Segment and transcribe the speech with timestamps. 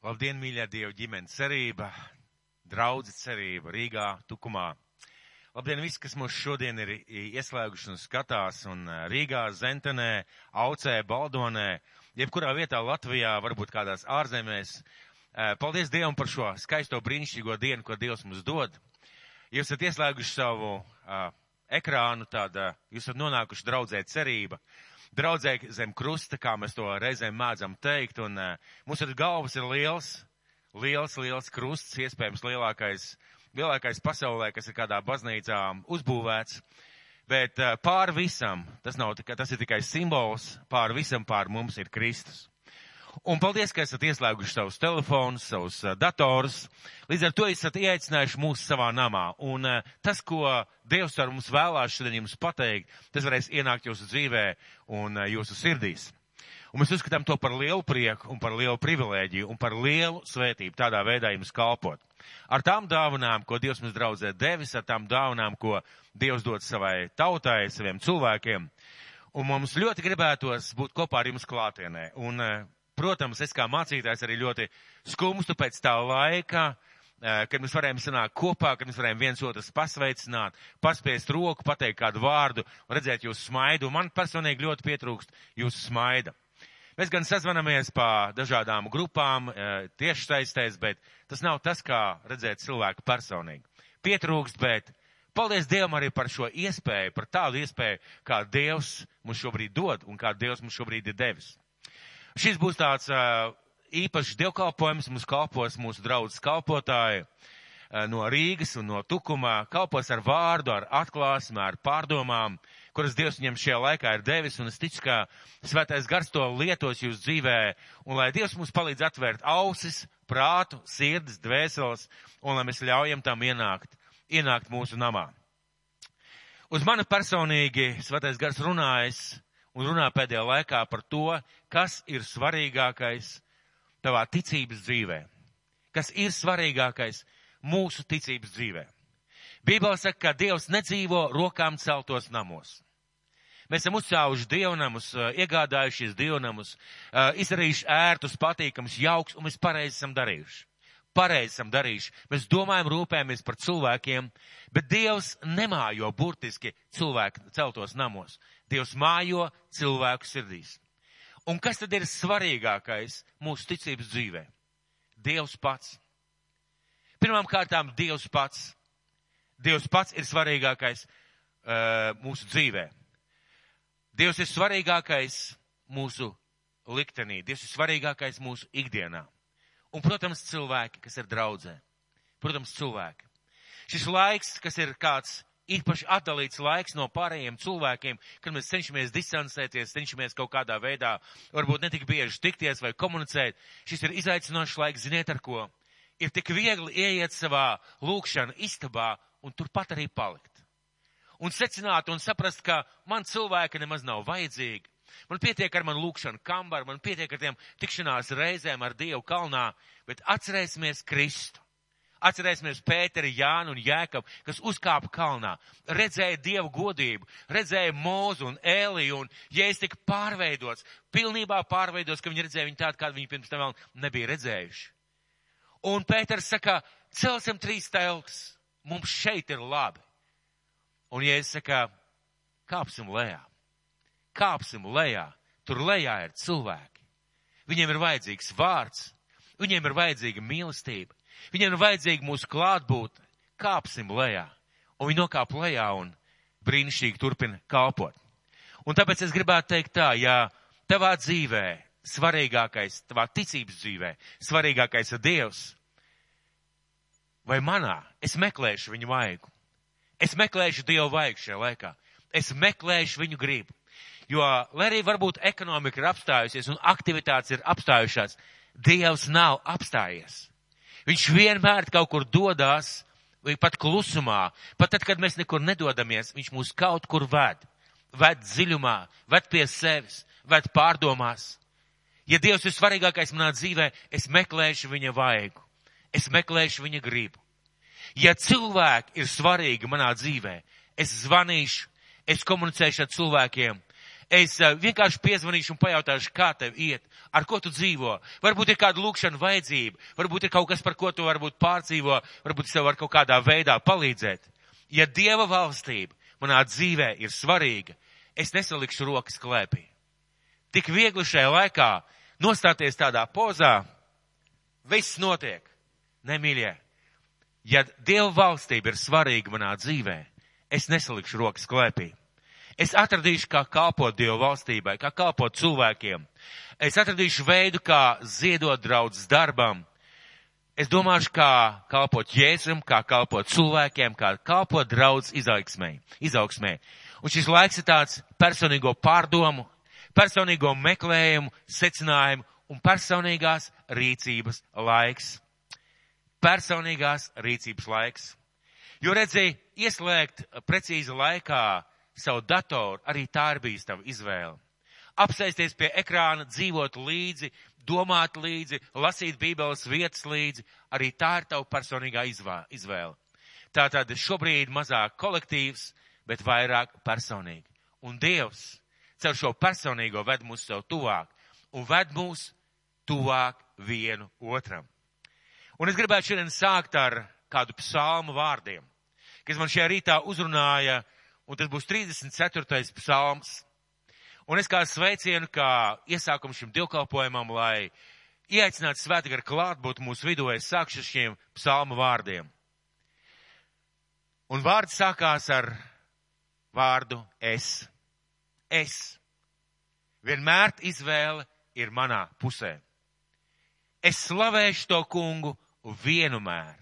[0.00, 1.90] Labdien, mīļā Dieva ģimenes cerība,
[2.72, 4.70] draudzi cerība Rīgā, Tukumā.
[5.52, 10.22] Labdien, visi, kas mūs šodien ir ieslēguši un skatās, un Rīgā, Zentenē,
[10.64, 11.66] Aucē, Baldonē,
[12.16, 14.78] jebkurā vietā Latvijā, varbūt kādās ārzemēs.
[15.60, 18.80] Paldies Dievam par šo skaisto brīnišķīgo dienu, ko Dievs mums dod.
[19.52, 21.28] Jūs esat ieslēguši savu uh,
[21.68, 24.56] ekrānu, tāda, jūs esat nonākuši draudzē cerība
[25.16, 29.66] draudzē zem krusta, kā mēs to reizēm mēdzam teikt, un uh, mums ir galvas ir
[29.70, 30.10] liels,
[30.74, 33.10] liels, liels krusts, iespējams lielākais,
[33.58, 36.60] lielākais pasaulē, kas ir kādā baznīcā uzbūvēts.
[37.30, 41.90] Bet uh, pār visam, tas nav tas ir tikai simbols, pār visam pār mums ir
[41.92, 42.48] Kristus.
[43.24, 46.62] Un paldies, ka esat ieslēguši savus telefonus, savus uh, datorus.
[47.10, 49.32] Līdz ar to esat ieaicinājuši mūs savā namā.
[49.42, 50.46] Un uh, tas, ko
[50.90, 54.46] Dievs ar mums vēlās šodien jums pateikt, tas varēs ienākt jūsu dzīvē
[55.00, 56.08] un uh, jūsu sirdīs.
[56.70, 60.78] Un mēs uzskatām to par lielu prieku un par lielu privilēģiju un par lielu svētību
[60.78, 61.98] tādā veidā jums kalpot.
[62.46, 65.80] Ar tām dāvanām, ko Dievs mums draudzē devis, ar tām dāvanām, ko
[66.14, 68.70] Dievs dod savai tautai, saviem cilvēkiem.
[69.34, 72.12] Un mums ļoti gribētos būt kopā ar jums klātienē.
[72.18, 72.38] Un,
[73.00, 74.68] protams, es kā mācītājs arī ļoti
[75.08, 76.74] skumstu pēc tā laika,
[77.20, 82.22] kad mēs varējām sanākt kopā, kad mēs varējām viens otrs pasveicināt, paspiest roku, pateikt kādu
[82.24, 83.90] vārdu, redzēt jūsu smaidu.
[83.92, 86.34] Man personīgi ļoti pietrūkst jūsu smaida.
[86.98, 89.48] Mēs gan sazvanamies pa dažādām grupām,
[90.00, 90.98] tieši saistēs, bet
[91.30, 93.64] tas nav tas, kā redzēt cilvēku personīgi.
[94.04, 94.90] Pietrūkst, bet
[95.36, 100.20] paldies Dievam arī par šo iespēju, par tādu iespēju, kā Dievs mums šobrīd dod un
[100.20, 101.54] kā Dievs mums šobrīd ir devis.
[102.38, 103.08] Šis būs tāds
[103.90, 107.24] īpašs dievkalpojums, mums kalpos mūsu draudzes kalpotāji
[108.10, 112.58] no Rīgas un no Tukumā, kalpos ar vārdu, ar atklāsmē, ar pārdomām,
[112.94, 115.24] kuras Dievs viņam šajā laikā ir devis, un es ticu, ka
[115.66, 117.58] svētais gars to lietos jūs dzīvē,
[118.06, 122.06] un lai Dievs mums palīdz atvērt ausis, prātu, sirdis, dvēseles,
[122.46, 123.98] un lai mēs ļaujam tam ienākt,
[124.30, 125.26] ienākt mūsu namā.
[126.70, 129.40] Uz mani personīgi svētais gars runājas
[129.80, 131.38] un runā pēdējā laikā par to,
[131.72, 133.38] kas ir svarīgākais
[134.04, 135.20] tavā ticības dzīvē.
[135.96, 137.24] Kas ir svarīgākais
[137.66, 138.84] mūsu ticības dzīvē.
[139.66, 142.78] Bībele saka, ka Dievs nedzīvo rokām celtos namos.
[143.70, 146.72] Mēs esam uzcēluši dievnamus, iegādājušies dievnamus,
[147.38, 150.64] izdarījuši ērtus, patīkams, jauks, un mēs pareizi esam darījuši.
[151.14, 152.10] Pareizi esam darījuši.
[152.30, 154.30] Mēs domājam, rūpējamies par cilvēkiem,
[154.74, 158.38] bet Dievs nemājo burtiski cilvēku celtos namos.
[158.70, 160.76] Dievs mājo cilvēku sirdīs.
[161.50, 164.44] Un kas tad ir svarīgākais mūsu ticības dzīvē?
[165.20, 165.96] Dievs pats.
[167.20, 168.70] Pirmām kārtām Dievs pats.
[169.60, 172.86] Dievs pats ir svarīgākais uh, mūsu dzīvē.
[174.16, 175.40] Dievs ir svarīgākais
[175.92, 176.30] mūsu
[176.88, 177.42] liktenī.
[177.44, 179.24] Dievs ir svarīgākais mūsu ikdienā.
[179.90, 181.74] Un, protams, cilvēki, kas ir draudzē.
[182.40, 183.26] Protams, cilvēki.
[183.90, 185.40] Šis laiks, kas ir kāds
[185.76, 191.16] īpaši atdalīts laiks no pārējiem cilvēkiem, kad mēs cenšamies distancēties, cenšamies kaut kādā veidā,
[191.54, 193.58] varbūt netik bieži tikties vai komunicēt.
[193.88, 195.68] Šis ir izaicinošs laiks, ziniet ar ko.
[196.20, 199.14] Ir tik viegli ieiet savā lūkšana istabā
[199.46, 200.50] un turpat arī palikt.
[201.40, 204.84] Un secināt un saprast, ka man cilvēki nemaz nav vajadzīgi.
[205.30, 209.70] Man pietiek ar manu lūkšanu kambaru, man pietiek ar tiem tikšanās reizēm ar Dievu kalnā,
[210.06, 211.62] bet atcerēsimies Kristu.
[212.20, 215.54] Atcerēsimies Pēteri, Jānu un Jēkabu, kas uzkāpa kalnā,
[215.88, 222.32] redzēja Dievu godību, redzēja Mūzu un Ēliju, un ja es tik pārveidots, pilnībā pārveidots, ka
[222.32, 224.84] viņi redzēja viņu tādu, kādu viņi pirms tam vēl nebija redzējuši.
[225.88, 226.82] Un Pēters saka,
[227.16, 228.42] celsim trīs telks,
[228.84, 230.02] mums šeit ir labi.
[231.10, 231.86] Un ja es saku,
[232.70, 233.40] kāpsim lejā,
[234.36, 235.24] kāpsim lejā,
[235.64, 237.06] tur lejā ir cilvēki.
[237.70, 239.08] Viņiem ir vajadzīgs vārds,
[239.62, 241.16] viņiem ir vajadzīga mīlestība,
[241.52, 243.26] Viņiem ir vajadzīga mūsu klātbūtne.
[243.60, 244.46] Kāpsim lejā.
[245.00, 246.12] Un viņi nokāp lejā un
[246.66, 248.14] brīnišķīgi turpina kalpot.
[248.88, 250.48] Un tāpēc es gribētu teikt tā, ja
[250.88, 251.64] tavā dzīvē
[252.10, 254.14] svarīgākais, tavā ticības dzīvē,
[254.44, 255.60] svarīgākais ir Dievs,
[257.44, 259.50] vai manā, es meklēšu viņu vaigu.
[260.20, 261.92] Es meklēšu Dievu vaigu šajā laikā.
[262.36, 263.74] Es meklēšu viņu gribu.
[264.30, 264.44] Jo,
[264.76, 268.36] lai arī varbūt ekonomika ir apstājusies un aktivitātes ir apstājušās,
[268.86, 270.44] Dievs nav apstājies.
[271.08, 273.00] Viņš vienmēr kaut kur dodas,
[273.44, 277.62] vai pat klusumā, pat tad, kad mēs nekur nedodamies, viņš mūs kaut kur ved.
[278.16, 278.96] Ved dziļumā,
[279.30, 281.54] ved pie sevis, ved pārdomās.
[282.30, 285.62] Ja Dievs ir svarīgākais manā dzīvē, es meklēšu viņa vaigu.
[286.12, 287.38] Es meklēšu viņa gribu.
[288.18, 290.56] Ja cilvēki ir svarīgi manā dzīvē,
[290.98, 291.86] es zvanīšu,
[292.26, 293.80] es komunicēšu ar cilvēkiem,
[294.30, 298.16] es vienkārši piezvanīšu un pajautāšu, kā tev iet, ar ko tu dzīvo.
[298.42, 302.70] Varbūt ir kāda lūkšana vajadzība, varbūt ir kaut kas, par ko tu varbūt pārdzīvo, varbūt
[302.70, 304.42] sev var kaut kādā veidā palīdzēt.
[304.90, 307.94] Ja Dieva valstība manā dzīvē ir svarīga,
[308.34, 309.84] es nesalikšu rokas klēpī.
[310.74, 311.90] Tik viegli šajā laikā
[312.42, 313.80] nostāties tādā pozā,
[314.90, 315.66] viss notiek.
[316.26, 316.74] Nemīļie,
[317.64, 320.18] ja Dieva valstība ir svarīga manā dzīvē,
[320.68, 322.10] es nesalikšu rokas klēpī.
[322.78, 326.26] Es atradīšu, kā kalpot Dieva valstībai, kā kalpot cilvēkiem.
[326.80, 329.84] Es atradīšu veidu, kā ziedot draudzes darbam.
[330.80, 335.98] Es domāšu, kā kalpot Jēzum, kā kalpot cilvēkiem, kā kalpot draudzes izaugsmē.
[336.20, 336.78] izaugsmē.
[337.22, 339.66] Un šis laiks ir tāds personīgo pārdomu,
[340.16, 345.40] personīgo meklējumu, secinājumu un personīgās rīcības laiks.
[346.40, 348.36] Personīgās rīcības laiks.
[349.04, 351.82] Jo redzēji, ieslēgt precīzi laikā
[352.20, 354.58] savu datoru, arī tā ir bijis tava izvēle.
[355.20, 357.50] Apsēsties pie ekrāna, dzīvot līdzi,
[357.86, 360.64] domāt līdzi, lasīt bībeles vietas līdzi,
[360.94, 363.16] arī tā ir tava personīgā izvēle.
[363.74, 365.90] Tātad šobrīd mazāk kolektīvs,
[366.26, 367.66] bet vairāk personīgi.
[368.06, 368.80] Un Dievs
[369.20, 371.28] caur šo personīgo ved mūs sev tuvāk
[371.76, 372.50] un ved mūs
[373.06, 374.86] tuvāk vienu otram.
[375.78, 377.22] Un es gribētu šodien sākt ar
[377.52, 378.82] kādu psalmu vārdiem,
[379.44, 381.19] kas man šajā rītā uzrunāja uh,
[381.50, 382.94] un tas būs 34.
[382.94, 383.60] psalms.
[384.50, 387.90] Un es kā sveicienu, kā iesākumu šim divkalpojumam, lai
[388.50, 392.48] ieaicinātu svētīgi ar klātbūt mūsu vidū, es sākšu šiem psalmu vārdiem.
[394.50, 395.70] Un vārds sākās ar
[396.74, 397.86] vārdu es.
[398.70, 399.18] Es.
[400.26, 401.46] Vienmēr izvēle
[401.78, 402.76] ir manā pusē.
[404.02, 405.54] Es slavēšu to kungu
[406.02, 406.76] vienmēr.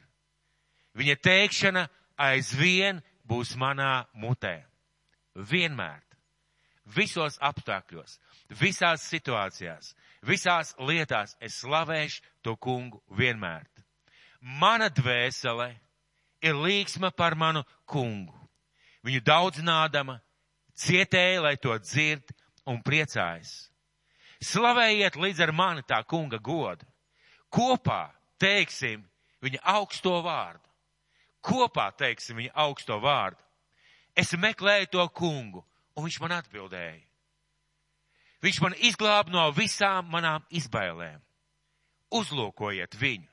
[0.98, 1.84] Viņa teikšana
[2.18, 4.62] aizvien būs manā mutē.
[5.36, 6.02] Vienmēr.
[6.88, 8.14] Visos apstākļos,
[8.56, 9.90] visās situācijās,
[10.24, 13.66] visās lietās es slavēšu to kungu vienmēr.
[14.40, 15.74] Mana dvēsele
[16.40, 18.32] ir līksma par manu kungu.
[19.04, 20.16] Viņu daudzinādama,
[20.72, 22.32] cietēja, lai to dzird
[22.64, 23.68] un priecājas.
[24.40, 26.86] Slavējiet līdz ar mani tā kunga godu.
[27.52, 28.08] Kopā
[28.40, 29.04] teiksim
[29.44, 30.67] viņa augsto vārdu
[31.44, 33.40] kopā teiksim viņa augsto vārdu.
[34.18, 35.64] Es meklēju to kungu,
[35.96, 37.04] un viņš man atbildēja.
[38.42, 41.18] Viņš man izglāb no visām manām izbailēm.
[42.14, 43.28] Uzlūkojiet viņu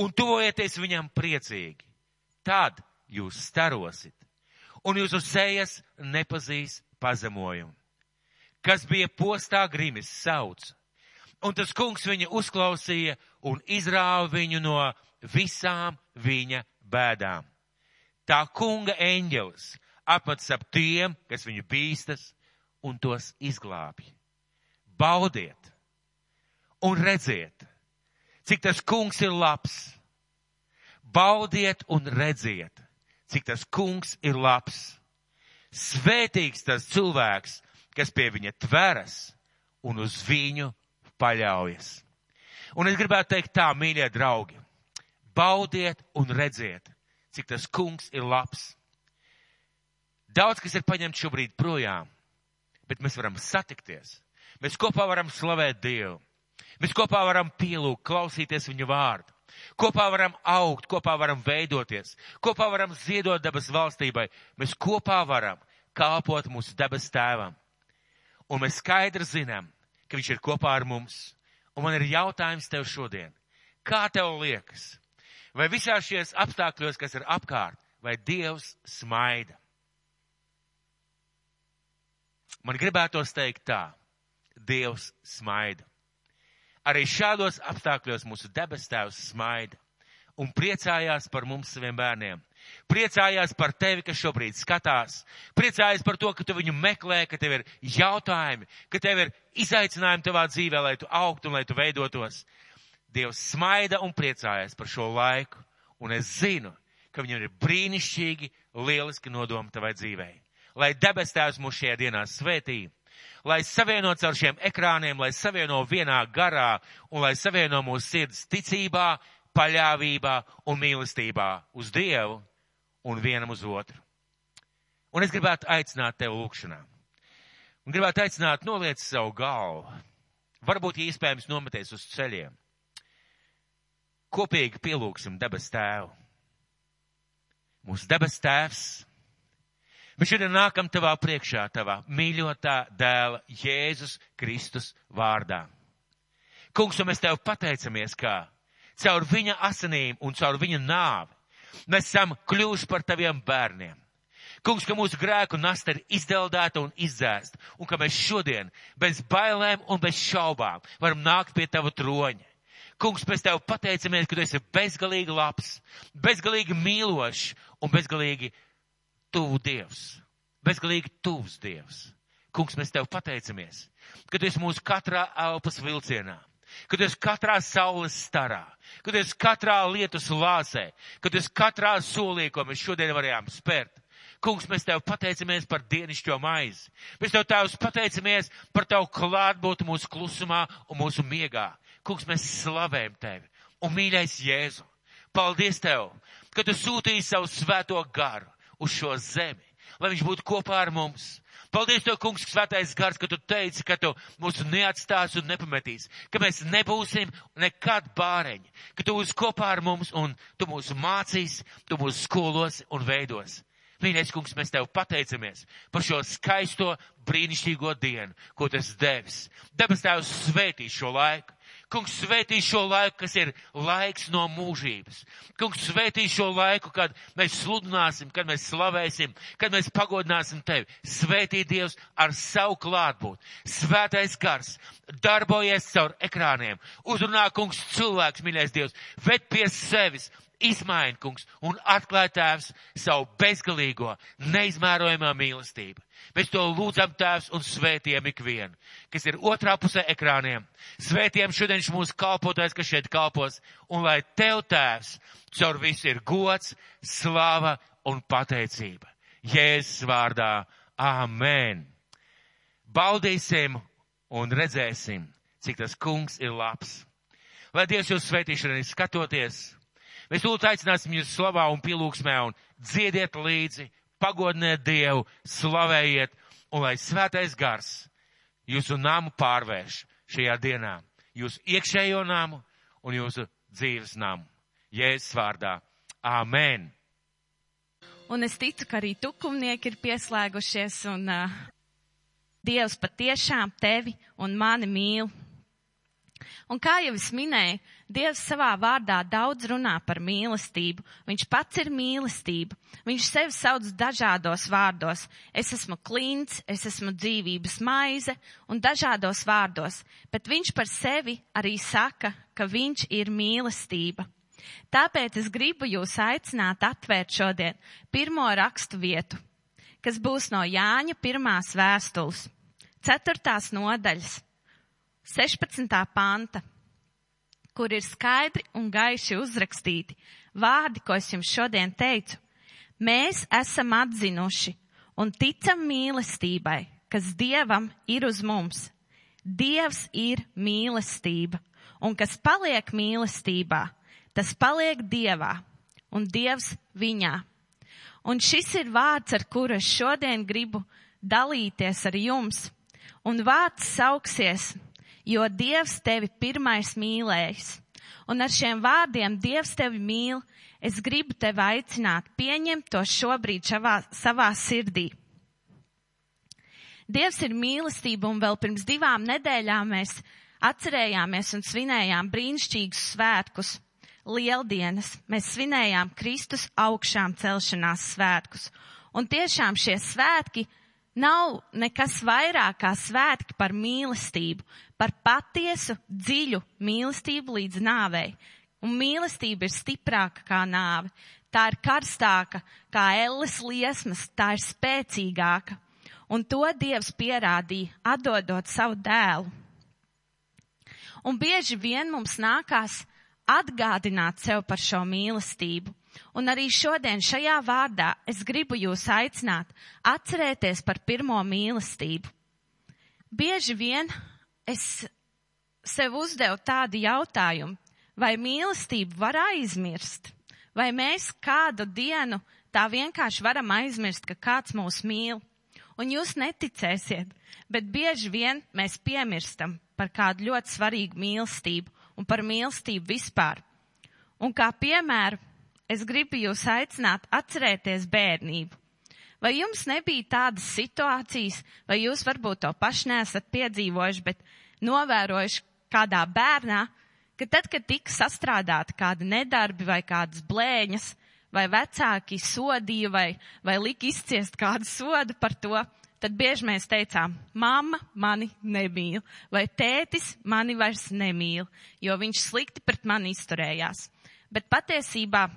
[0.00, 1.84] un tuvojieties viņam priecīgi.
[2.46, 2.80] Tad
[3.10, 4.14] jūs starosit,
[4.86, 7.74] un jūsu sejas nepazīs pazemojumu.
[8.64, 10.60] Kas bija postā grimis sauc,
[11.44, 13.16] un tas kungs viņu uzklausīja
[13.48, 14.76] un izrāva viņu no
[15.32, 17.46] visām viņa bēdām.
[18.28, 19.72] Tā kunga eņģelis
[20.10, 22.30] apmats ap tiem, kas viņu bīstas,
[22.82, 24.12] un tos izglābj.
[25.00, 25.72] Baudiet
[26.84, 27.64] un redziet,
[28.44, 29.76] cik tas kungs ir labs.
[31.02, 32.82] Baudiet un redziet,
[33.30, 34.98] cik tas kungs ir labs.
[35.70, 37.60] Svētīgs tas cilvēks,
[37.94, 39.32] kas pie viņa tveras
[39.86, 40.70] un uz viņu
[41.20, 42.00] paļaujas.
[42.78, 44.59] Un es gribētu teikt tā, mīļie draugi,
[45.34, 46.86] baudiet un redziet,
[47.34, 48.72] cik tas kungs ir labs.
[50.30, 52.08] Daudz kas ir paņemts šobrīd projām,
[52.86, 54.20] bet mēs varam satikties.
[54.62, 56.20] Mēs kopā varam slavēt Dievu.
[56.80, 59.34] Mēs kopā varam pielūgt, klausīties viņa vārdu.
[59.80, 64.28] Kopā varam augt, kopā varam veidoties, kopā varam ziedot dabas valstībai.
[64.60, 65.58] Mēs kopā varam
[65.96, 67.56] kalpot mūsu dabas tēvam.
[68.50, 69.66] Un mēs skaidri zinām,
[70.08, 71.34] ka viņš ir kopā ar mums.
[71.74, 73.34] Un man ir jautājums tev šodien.
[73.86, 74.99] Kā tev liekas?
[75.54, 79.56] Vai visā šies apstākļos, kas ir apkārt, vai Dievs smaida.
[82.66, 83.92] Man gribētos teikt tā,
[84.56, 85.86] Dievs smaida.
[86.84, 89.78] Arī šādos apstākļos mūsu debes tēvs smaida
[90.40, 92.40] un priecājās par mums saviem bērniem.
[92.88, 95.20] Priecājās par tevi, kas šobrīd skatās.
[95.56, 97.66] Priecājās par to, ka tu viņu meklē, ka tev ir
[97.98, 102.44] jautājumi, ka tev ir izaicinājumi tavā dzīvē, lai tu augtu un lai tu veidotos.
[103.14, 105.58] Dievs smaida un priecājas par šo laiku,
[105.98, 106.70] un es zinu,
[107.10, 108.50] ka viņam ir brīnišķīgi,
[108.86, 110.36] lieliski nodomi tavai dzīvei.
[110.78, 112.84] Lai debes tēvs mūs šajā dienā svētī,
[113.44, 116.78] lai savienots ar šiem ekrāniem, lai savieno vienā garā
[117.10, 119.16] un lai savieno mūsu sirds ticībā,
[119.56, 120.36] paļāvībā
[120.70, 122.38] un mīlestībā uz Dievu
[123.10, 123.98] un vienam uz otru.
[125.10, 126.78] Un es gribētu aicināt tevi lūkšanā.
[127.86, 129.82] Un gribētu aicināt noliec savu galvu.
[130.62, 132.54] Varbūt, ja iespējams, nometies uz ceļiem
[134.34, 136.10] kopīgi pielūgsim debes tēvu.
[137.88, 138.80] Mūsu debes tēvs,
[140.20, 145.64] mēs šodien nākam tavā priekšā, tavā mīļotā dēla Jēzus Kristus vārdā.
[146.76, 148.44] Kungs, un mēs tev pateicamies, ka
[149.00, 151.40] caur viņa asinīm un caur viņa nāvi
[151.90, 153.96] mēs esam kļuvuši par taviem bērniem.
[154.66, 158.68] Kungs, ka mūsu grēku nasta ir izdeldēta un izdzēsta, un ka mēs šodien
[159.00, 162.49] bez bailēm un bez šaubām varam nākt pie tava troņa.
[163.00, 165.78] Kungs, mēs tev pateicamies, ka tu esi bezgalīgi labs,
[166.12, 168.52] bezgalīgi mīlošs un bezgalīgi
[169.32, 170.18] tuvu Dievs.
[170.66, 172.02] Bezgalīgi tuvs Dievs.
[172.52, 173.86] Kungs, mēs tev pateicamies,
[174.28, 176.36] ka tu esi mūsu katrā elpas vilcienā
[176.88, 178.62] ka tu esi katrā saules starā,
[179.02, 180.90] ka tu esi katrā lietus lāsē,
[181.20, 183.96] ka tu esi katrā solī, ko mēs šodien varējām spērt.
[184.40, 186.88] Kungs, mēs tev pateicamies par dienišķo maizi.
[187.20, 191.66] Mēs tev tēvs pateicamies par tavu klātbūtu mūsu klusumā un mūsu miegā.
[192.06, 193.46] Kungs, mēs slavējam tevi.
[193.84, 194.84] Un mīļais Jēzu,
[195.36, 196.10] paldies tev,
[196.54, 198.48] ka tu sūtīji savu svēto garu
[198.80, 199.64] uz šo zemi,
[200.00, 201.38] lai viņš būtu kopā ar mums.
[201.70, 204.10] Paldies tev, kungs, svētais gars, ka tu teici, ka tu
[204.42, 207.30] mūs neatstās un nepametīs, ka mēs nebūsim
[207.62, 212.82] nekad bāreņi, ka tu būsi kopā ar mums un tu mūs mācīs, tu mūs skolos
[212.90, 213.60] un veidos.
[214.00, 216.94] Mīļais kungs, mēs tev pateicamies par šo skaisto,
[217.28, 219.42] brīnišķīgo dienu, ko tas devis.
[219.76, 221.52] Debes tēvs svētī šo laiku.
[221.90, 225.24] Kungs svētī šo laiku, kas ir laiks no mūžības.
[225.58, 230.86] Kungs svētī šo laiku, kad mēs sludināsim, kad mēs slavēsim, kad mēs pagodināsim tevi.
[231.02, 233.42] Svētī Dievs ar savu klātbūt.
[233.66, 234.76] Svētais gars
[235.24, 236.78] darbojies caur ekrāniem.
[237.10, 238.94] Uzrunā, kungs, cilvēks, mīļais Dievs,
[239.26, 244.14] ved pie sevis, izmaini, kungs, un atklāj tēvs savu bezgalīgo,
[244.52, 246.02] neizmērojamā mīlestību.
[246.36, 248.76] Mēs to lūdzam tēvs un svētiem ikvienu,
[249.12, 250.66] kas ir otrā pusē ekrāniem.
[251.00, 255.16] Svētiem šodien mūsu kalpotājs, kas šeit kalpos, un lai tev tēvs
[255.56, 257.76] caur visu ir gods, slava
[258.08, 259.08] un pateicība.
[259.46, 260.66] Jēzus vārdā.
[261.00, 261.86] Āmen.
[262.92, 263.78] Baudīsim
[264.36, 265.24] un redzēsim,
[265.64, 267.00] cik tas kungs ir labs.
[267.72, 269.62] Lai Dievs jūs svētīšanai skatoties
[270.30, 273.88] Mēs lūdzu aicināsim jūs slavā un pilūksmē un dziediet līdzi,
[274.22, 276.30] pagodiniet Dievu, slavējiet,
[276.70, 277.90] un lai svētais gars
[278.70, 281.00] jūsu namu pārvērš šajā dienā,
[281.34, 282.60] jūsu iekšējo namu
[283.02, 284.46] un jūsu dzīves namu.
[284.94, 285.78] Jēzus vārdā.
[286.26, 286.88] Āmen!
[288.30, 291.60] Un es ticu, ka arī tukumnieki ir pieslēgušies un uh,
[292.66, 295.30] Dievs patiešām tevi un mani mīl.
[296.70, 297.80] Un kā jau es minēju,
[298.10, 301.04] Dievs savā vārdā daudz runā par mīlestību.
[301.28, 302.74] Viņš pats ir mīlestība.
[303.06, 305.28] Viņš sevi sauc dažādos vārdos.
[305.54, 308.34] Es esmu klints, es esmu dzīvības maize
[308.66, 310.00] un dažādos vārdos,
[310.32, 314.26] bet viņš par sevi arī saka, ka viņš ir mīlestība.
[314.90, 317.78] Tāpēc es gribu jūs aicināt atvērt šodien
[318.12, 319.38] pirmo rakstu vietu,
[320.02, 322.48] kas būs no Jāņa pirmās vēstules,
[323.06, 324.40] ceturtās nodaļas,
[325.30, 325.86] 16.
[326.14, 326.62] panta
[327.74, 330.16] kur ir skaidri un gaiši uzrakstīti
[330.58, 332.34] vārdi, ko es jums šodien teicu.
[332.98, 334.74] Mēs esam atzinuši
[335.22, 338.88] un ticam mīlestībai, kas Dievam ir uz mums.
[339.44, 341.62] Dievs ir mīlestība,
[342.02, 343.86] un kas paliek mīlestībā,
[344.34, 345.54] tas paliek Dievā,
[346.10, 347.38] un Dievs viņā.
[348.26, 350.82] Un šis ir vārds, ar kuru es šodien gribu
[351.22, 352.66] dalīties ar jums,
[353.24, 354.74] un vārds sauksies
[355.30, 357.78] jo Dievs tevi pirmais mīlējis.
[358.30, 360.42] Un ar šiem vārdiem Dievs tevi mīl,
[360.80, 365.10] es gribu tevi aicināt pieņemt to šobrīd šavā, savā sirdī.
[367.10, 370.20] Dievs ir mīlestība un vēl pirms divām nedēļām mēs
[370.62, 373.72] atcerējāmies un svinējām brīnišķīgus svētkus,
[374.30, 375.16] lieldienas.
[375.26, 378.68] Mēs svinējām Kristus augšām celšanās svētkus.
[379.16, 380.68] Un tiešām šie svētki
[381.18, 384.62] nav nekas vairāk kā svētki par mīlestību,
[385.00, 388.34] par patiesu, dziļu mīlestību līdz nāvei.
[388.84, 391.08] Un mīlestība ir stiprāka kā nāve.
[391.50, 392.60] Tā ir karstāka
[392.92, 395.78] kā elles liesmas, tā ir spēcīgāka.
[396.30, 399.48] Un to Dievs pierādīja, atdodot savu dēlu.
[401.26, 403.02] Un bieži vien mums nākās
[403.50, 405.92] atgādināt sev par šo mīlestību.
[406.36, 409.68] Un arī šodien šajā vārdā es gribu jūs aicināt
[410.06, 412.30] atcerēties par pirmo mīlestību.
[413.30, 414.10] Bieži vien
[414.70, 414.84] es
[415.86, 417.76] sev uzdevu tādu jautājumu,
[418.20, 420.32] vai mīlestību var aizmirst,
[420.76, 422.40] vai mēs kādu dienu
[422.74, 425.40] tā vienkārši varam aizmirst, ka kāds mūs mīl.
[426.00, 427.32] Un jūs neticēsiet,
[427.68, 433.60] bet bieži vien mēs piemirstam par kādu ļoti svarīgu mīlestību un par mīlestību vispār.
[434.40, 435.36] Un kā piemēru
[435.90, 438.76] es gribu jūs aicināt atcerēties bērnību.
[439.40, 444.40] Vai jums nebija tādas situācijas, vai jūs varbūt to paši nesat piedzīvojuši, bet
[444.84, 446.84] novērojuši, kādā bērnā,
[447.40, 451.14] ka tad, kad tika sastrādāti kādi nedarbi vai kādas blēņas,
[451.54, 453.28] vai vecāki sodīja vai,
[453.66, 455.80] vai lika izciest kādu sodu par to,
[456.20, 459.22] tad bieži mēs teicām, mamma mani nemīl,
[459.52, 461.66] vai tētis mani vairs nemīl,
[462.00, 464.06] jo viņš slikti pret mani izturējās.
[464.52, 465.48] Bet patiesībā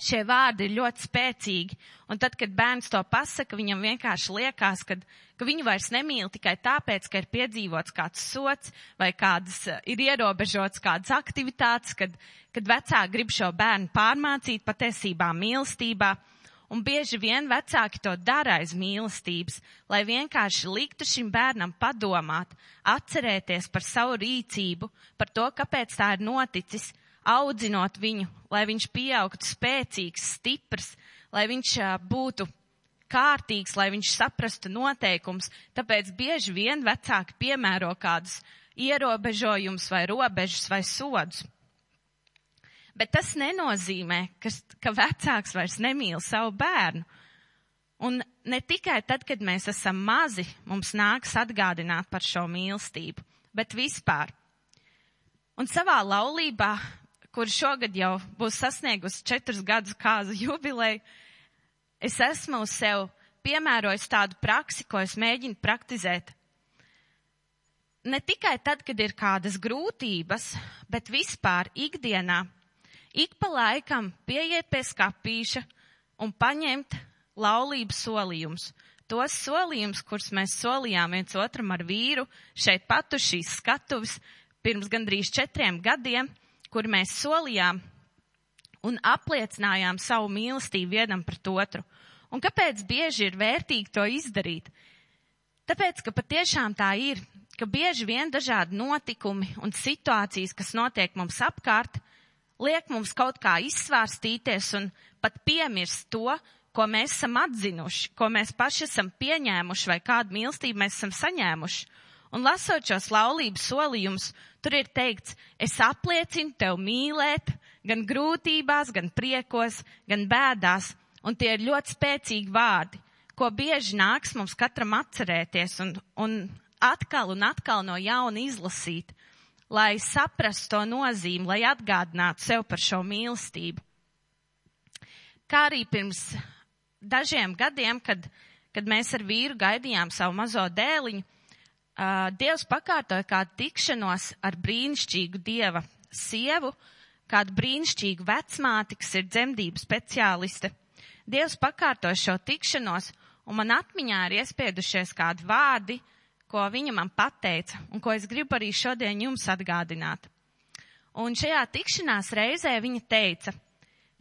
[0.00, 1.76] šie vārdi ir ļoti spēcīgi,
[2.10, 4.96] un tad, kad bērns to pasaka, viņam vienkārši liekas, ka,
[5.38, 10.82] ka viņu vairs nemīl tikai tāpēc, ka ir piedzīvots kāds sots vai kādas, ir ierobežots
[10.82, 12.14] kādas aktivitātes, kad,
[12.54, 16.14] kad vecāki grib šo bērnu pārmācīt patiesībā mīlestībā.
[16.74, 19.60] Un bieži vien vecāki to dara aiz mīlestības,
[19.92, 22.50] lai vienkārši liktu šim bērnam padomāt,
[22.88, 24.88] atcerēties par savu rīcību,
[25.20, 26.88] par to, kāpēc tā ir noticis,
[27.24, 30.92] audzinot viņu, lai viņš pieaugtu spēcīgs, stiprs,
[31.34, 31.78] lai viņš
[32.08, 32.46] būtu
[33.10, 35.50] kārtīgs, lai viņš saprastu noteikums.
[35.76, 38.40] Tāpēc bieži vien vecāki piemēro kādus
[38.74, 41.44] ierobežojumus vai robežas vai sodus.
[42.94, 44.52] Bet tas nenozīmē, ka,
[44.82, 47.02] ka vecāks vairs nemīl savu bērnu.
[48.04, 53.22] Un ne tikai tad, kad mēs esam mazi, mums nāks atgādināt par šo mīlestību,
[53.54, 54.30] bet vispār.
[55.58, 56.74] Un savā laulībā
[57.34, 61.02] kur šogad jau būs sasniegusi četrus gadus kāzu jubileju,
[61.98, 63.08] es esmu uz sev
[63.44, 66.30] piemērojis tādu praksi, ko es mēģinu praktizēt.
[68.04, 70.50] Ne tikai tad, kad ir kādas grūtības,
[70.92, 72.42] bet vispār ikdienā,
[73.16, 75.64] ik pa laikam pieiet pie skapīša
[76.20, 76.98] un paņemt
[77.40, 78.68] laulības solījumus.
[79.08, 82.26] Tos solījumus, kurus mēs solījām viens otram ar vīru
[82.56, 84.18] šeit pat uz šīs skatuves
[84.64, 86.30] pirms gandrīz četriem gadiem–
[86.74, 87.78] kur mēs solījām
[88.84, 91.84] un apliecinājām savu mīlestību vienam pret otru.
[92.34, 94.72] Un kāpēc bieži ir vērtīgi to izdarīt?
[95.70, 97.22] Tāpēc, ka patiešām tā ir,
[97.54, 102.00] ka bieži vien dažādi notikumi un situācijas, kas notiek mums apkārt,
[102.60, 104.90] liek mums kaut kā izsvārstīties un
[105.22, 106.34] pat piemirst to,
[106.74, 111.86] ko mēs esam atzinuši, ko mēs paši esam pieņēmuši vai kādu mīlestību mēs esam saņēmuši.
[112.34, 114.32] Un lasot šos laulības solījumus,
[114.64, 117.52] tur ir teikts, es apliecinu tev mīlēt
[117.84, 120.94] gan grūtībās, gan priekos, gan bēdās.
[121.24, 123.00] Un tie ir ļoti spēcīgi vārdi,
[123.36, 126.34] ko bieži nāks mums katram atcerēties un, un
[126.84, 129.14] atkal un atkal no jauna izlasīt,
[129.72, 133.80] lai saprastu to nozīmi, lai atgādinātu sev par šo mīlestību.
[135.48, 136.34] Kā arī pirms
[137.00, 138.28] dažiem gadiem, kad,
[138.72, 141.24] kad mēs ar vīru gaidījām savu mazo dēliņu,
[141.98, 145.82] uh, Dievs pakārtoja kādu tikšanos ar brīnišķīgu Dieva
[146.14, 146.72] sievu,
[147.30, 150.70] kādu brīnišķīgu vecmāti, kas ir dzemdību speciāliste.
[151.24, 153.12] Dievs pakārtoja šo tikšanos,
[153.48, 155.98] un man atmiņā ir iespiedušies kādi vārdi,
[156.50, 160.28] ko viņa man pateica, un ko es gribu arī šodien jums atgādināt.
[161.14, 163.54] Un šajā tikšanās reizē viņa teica,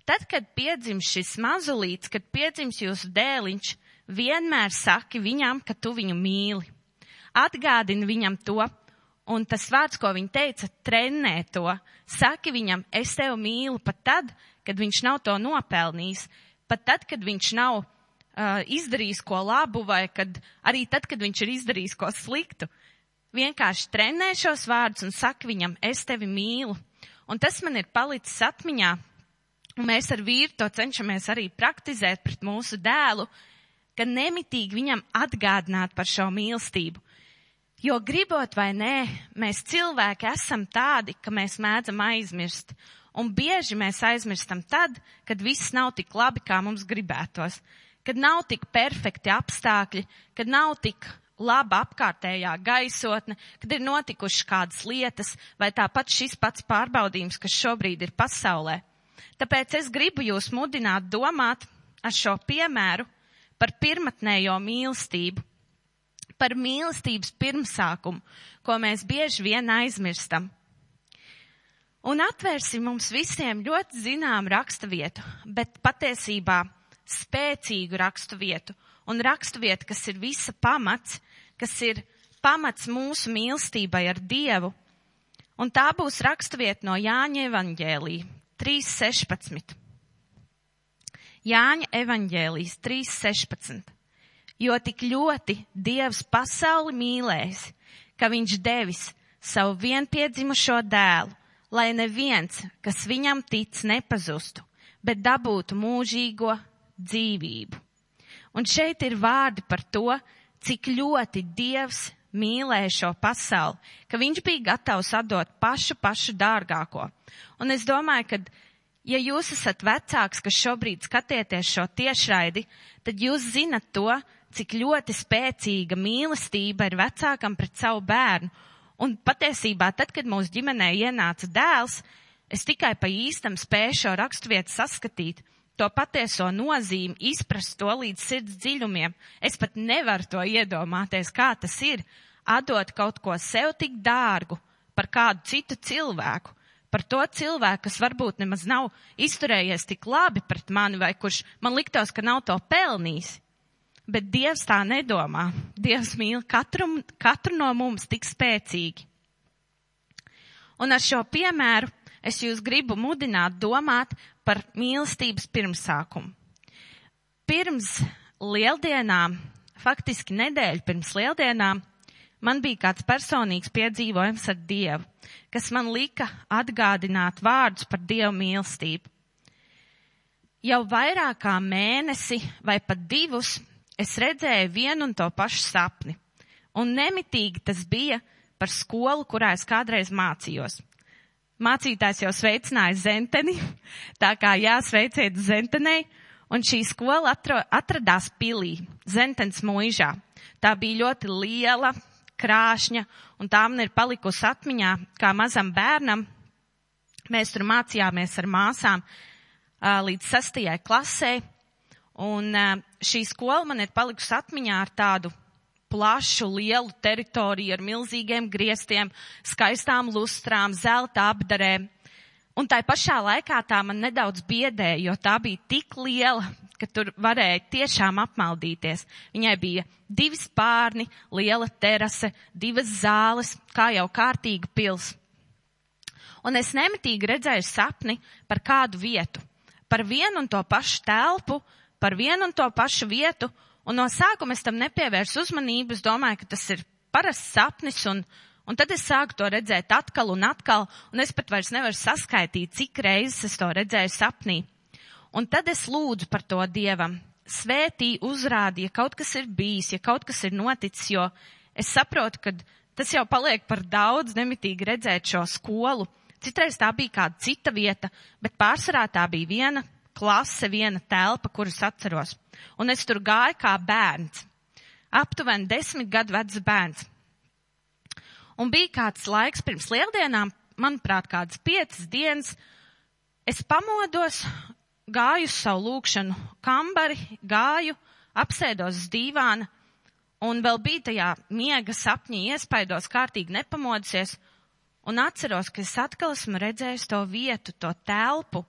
[0.06, 3.74] tad, kad piedzims šis mazulīts, kad piedzims jūsu dēliņš,
[4.14, 6.73] vienmēr saki viņam, ka tu viņu mīli
[7.34, 8.62] atgādini viņam to,
[9.34, 11.66] un tas vārds, ko viņa teica, trenē to.
[12.10, 14.32] Saki viņam, es tevi mīlu pat tad,
[14.68, 16.28] kad viņš nav to nopelnījis,
[16.70, 21.44] pat tad, kad viņš nav uh, izdarījis ko labu, vai kad, arī tad, kad viņš
[21.46, 22.70] ir izdarījis ko sliktu.
[23.34, 26.76] Vienkārši trenē šos vārdus un saka viņam, es tevi mīlu.
[27.26, 28.92] Un tas man ir palicis atmiņā,
[29.80, 33.26] un mēs ar vīru to cenšamies arī praktizēt pret mūsu dēlu,
[33.98, 37.02] ka nemitīgi viņam atgādināt par šo mīlestību.
[37.84, 38.96] Jo gribot vai nē,
[39.36, 42.72] mēs cilvēki esam tādi, ka mēs mēdzam aizmirst.
[43.20, 44.96] Un bieži mēs aizmirstam tad,
[45.28, 47.60] kad viss nav tik labi, kā mums gribētos.
[48.08, 51.10] Kad nav tik perfekti apstākļi, kad nav tik
[51.44, 58.08] laba apkārtējā gaisotne, kad ir notikušas kādas lietas, vai tāpat šis pats pārbaudījums, kas šobrīd
[58.08, 58.80] ir pasaulē.
[59.44, 61.68] Tāpēc es gribu jūs mudināt domāt
[62.00, 63.04] ar šo piemēru
[63.60, 65.44] par pirmatnējo mīlestību,
[66.44, 68.20] par mīlestības pirmsākumu,
[68.68, 70.50] ko mēs bieži vien aizmirstam.
[72.04, 76.66] Un atvērsim mums visiem ļoti zinām raksta vietu, bet patiesībā
[77.08, 78.76] spēcīgu rakstu vietu
[79.08, 81.22] un rakstu vietu, kas ir visa pamats,
[81.60, 82.04] kas ir
[82.44, 84.74] pamats mūsu mīlestībai ar Dievu.
[85.64, 88.20] Un tā būs rakstu vieta no Jāņa evaņģēlī
[88.60, 89.76] 3.16.
[91.48, 93.93] Jāņa evaņģēlīs 3.16
[94.64, 97.68] jo tik ļoti Dievs pasauli mīlēs,
[98.18, 99.08] ka viņš devis
[99.44, 101.34] savu vienpiedzimušo dēlu,
[101.74, 104.64] lai neviens, kas viņam tic, nepazustu,
[105.04, 106.54] bet dabūtu mūžīgo
[106.98, 107.80] dzīvību.
[108.54, 110.14] Un šeit ir vārdi par to,
[110.64, 117.10] cik ļoti Dievs mīlēja šo pasauli, ka viņš bija gatavs atdot pašu, pašu dārgāko.
[117.62, 118.40] Un es domāju, ka,
[119.10, 122.66] ja jūs esat vecāks, kas šobrīd skatieties šo tiešraidi,
[123.06, 124.10] tad jūs zinat to,
[124.56, 128.52] cik ļoti spēcīga mīlestība ir vecākam pret savu bērnu.
[129.04, 132.02] Un patiesībā, tad, kad mūsu ģimenē ienāca dēls,
[132.54, 135.42] es tikai pa īstam spēju šo raksturvietu saskatīt
[135.78, 139.16] to patieso nozīmi, izprast to līdz sirds dziļumiem.
[139.42, 142.04] Es pat nevaru to iedomāties, kā tas ir
[142.46, 144.60] atdot kaut ko sev tik dārgu
[144.94, 146.54] par kādu citu cilvēku,
[146.94, 151.74] par to cilvēku, kas varbūt nemaz nav izturējies tik labi pret mani vai kurš man
[151.74, 153.40] liktos, ka nav to pelnījis.
[154.04, 155.48] Bet Dievs tā nedomā.
[155.80, 156.90] Dievs mīl katru,
[157.22, 159.08] katru no mums tik spēcīgi.
[160.84, 161.88] Un ar šo piemēru
[162.24, 164.12] es jūs gribu mudināt domāt
[164.44, 166.34] par mīlestības pirmsākumu.
[167.48, 167.98] Pirms
[168.44, 169.38] lieldienām,
[169.80, 171.82] faktiski nedēļu pirms lieldienām,
[172.44, 175.04] man bija kāds personīgs piedzīvojums ar Dievu,
[175.52, 179.12] kas man lika atgādināt vārdus par Dievu mīlestību.
[180.64, 183.58] Jau vairāk kā mēnesi vai pat divus
[184.00, 186.18] es redzēju vienu un to pašu sapni.
[186.74, 188.20] Un nemitīgi tas bija
[188.58, 190.80] par skolu, kurā es kādreiz mācījos.
[191.64, 193.56] Mācītājs jau sveicināja Zenteni,
[194.22, 196.08] tā kā jāsveiciet Zentenei,
[196.54, 198.78] un šī skola atro, atradās pilī,
[199.10, 200.14] Zentens mūžā.
[200.64, 201.94] Tā bija ļoti liela,
[202.40, 203.04] krāšņa,
[203.40, 206.26] un tā man ir palikusi atmiņā, kā mazam bērnam.
[207.32, 209.04] Mēs tur mācījāmies ar māsām
[210.08, 211.34] līdz sastajai klasē,
[212.20, 212.54] un
[213.02, 215.32] šī skola man ir palikusi atmiņā ar tādu
[215.94, 219.12] plašu, lielu teritoriju ar milzīgiem griestiem,
[219.46, 221.86] skaistām lustrām, zelta apdarēm.
[222.58, 226.46] Un tā pašā laikā tā man nedaudz biedēja, jo tā bija tik liela,
[226.78, 229.06] ka tur varēja tiešām apmaldīties.
[229.34, 235.14] Viņai bija divi spārni, liela terase, divas zāles, kā jau kārtīga pils.
[236.44, 238.18] Un es nemitīgi redzēju sapni
[238.50, 239.42] par kādu vietu,
[239.90, 241.62] par vienu un to pašu telpu,
[242.04, 243.48] par vienu un to pašu vietu,
[243.84, 248.22] Un no sākuma es tam nepievērsu uzmanību, es domāju, ka tas ir parasts sapnis, un,
[248.64, 252.72] un tad es sāku to redzēt atkal un atkal, un es pat vairs nevaru saskaitīt,
[252.78, 254.62] cik reizes es to redzēju sapnī.
[255.36, 257.18] Un tad es lūdzu par to Dievam.
[257.44, 261.26] Svētī uzrādi, ja kaut kas ir bijis, ja kaut kas ir noticis, jo
[261.76, 262.54] es saprotu, ka
[262.96, 266.08] tas jau paliek par daudz nemitīgi redzēt šo skolu.
[266.44, 268.08] Citreiz tā bija kāda cita vieta,
[268.40, 269.84] bet pārsvarā tā bija viena
[270.18, 272.36] klase, viena telpa, kuras atceros.
[272.80, 274.46] Un es tur gāju kā bērns.
[275.14, 277.06] Aptuveni desmit gadu vecs bērns.
[278.58, 282.54] Un bija kāds laiks pirms lieldienām, manuprāt, kādas piecas dienas.
[283.50, 284.44] Es pamodos,
[285.10, 287.98] gāju uz savu lūkšanu kambari, gāju,
[288.34, 289.70] apsēdos uz dīvāna
[290.44, 294.36] un vēl bija tajā miega sapņī iespaidos kārtīgi nepamodusies
[295.08, 298.64] un atceros, ka es atkal esmu redzējis to vietu, to telpu,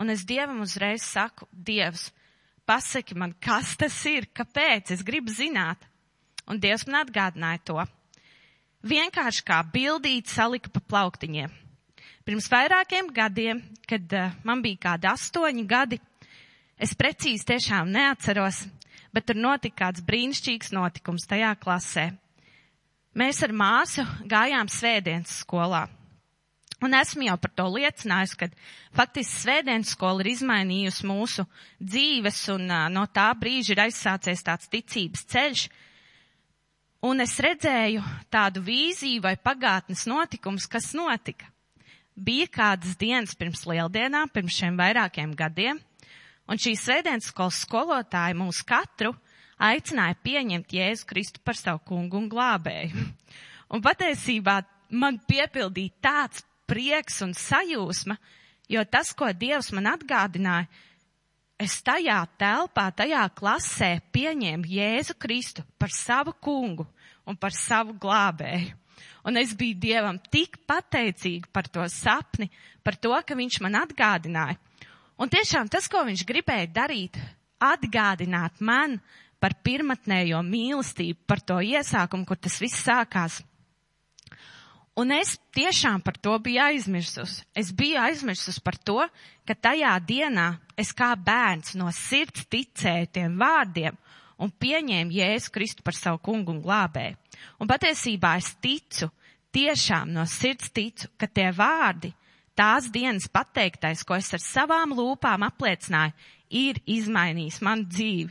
[0.00, 2.08] Un es Dievam uzreiz saku, Dievs,
[2.66, 5.84] pasaki man, kas tas ir, kāpēc, es gribu zināt.
[6.50, 7.84] Un Dievs man atgādināja to.
[8.84, 11.52] Vienkārši kā bildīt salika pa plauktiņiem.
[12.24, 16.00] Pirms vairākiem gadiem, kad uh, man bija kādi astoņi gadi,
[16.80, 18.64] es precīzi tiešām neatceros,
[19.14, 22.10] bet tur notika kāds brīnišķīgs notikums tajā klasē.
[23.14, 25.84] Mēs ar māsu gājām svētdienas skolā.
[26.82, 28.48] Un esmu jau par to liecinājusi, ka
[28.96, 31.46] faktiski svētdienas skola ir izmainījusi mūsu
[31.78, 35.64] dzīves un uh, no tā brīža ir aizsācies tāds ticības ceļš.
[37.04, 41.50] Un es redzēju tādu vīziju vai pagātnes notikums, kas notika.
[42.14, 45.80] Bija kādas dienas pirms lieldienām, pirms šiem vairākiem gadiem,
[46.48, 49.12] un šī svētdienas skolas skolotāja mūs katru
[49.58, 53.04] aicināja pieņemt Jēzu Kristu par savu kungu un glābēju.
[53.74, 54.60] Un patiesībā
[54.94, 58.16] man piepildīja tāds prieks un sajūsma,
[58.70, 60.68] jo tas, ko Dievs man atgādināja,
[61.60, 66.86] es tajā telpā, tajā klasē pieņēmu Jēzu Kristu par savu kungu
[67.26, 68.74] un par savu glābēju.
[69.24, 72.50] Un es biju Dievam tik pateicīga par to sapni,
[72.84, 74.58] par to, ka viņš man atgādināja.
[75.16, 77.16] Un tiešām tas, ko viņš gribēja darīt,
[77.62, 78.98] atgādināt man
[79.40, 83.40] par pirmatnējo mīlestību, par to iesākumu, kur tas viss sākās.
[84.94, 87.40] Un es tiešām par to biju aizmirsus.
[87.50, 89.00] Es biju aizmirsus par to,
[89.42, 93.98] ka tajā dienā es kā bērns no sirds ticēju tiem vārdiem
[94.38, 97.18] un pieņēmu Jēzu Kristu par savu kungu un glābēju.
[97.58, 99.10] Un patiesībā es ticu,
[99.54, 102.12] tiešām no sirds ticu, ka tie vārdi,
[102.54, 106.14] tās dienas pateiktais, ko es ar savām lūpām apliecināju,
[106.54, 108.30] ir izmainījis manu dzīvi.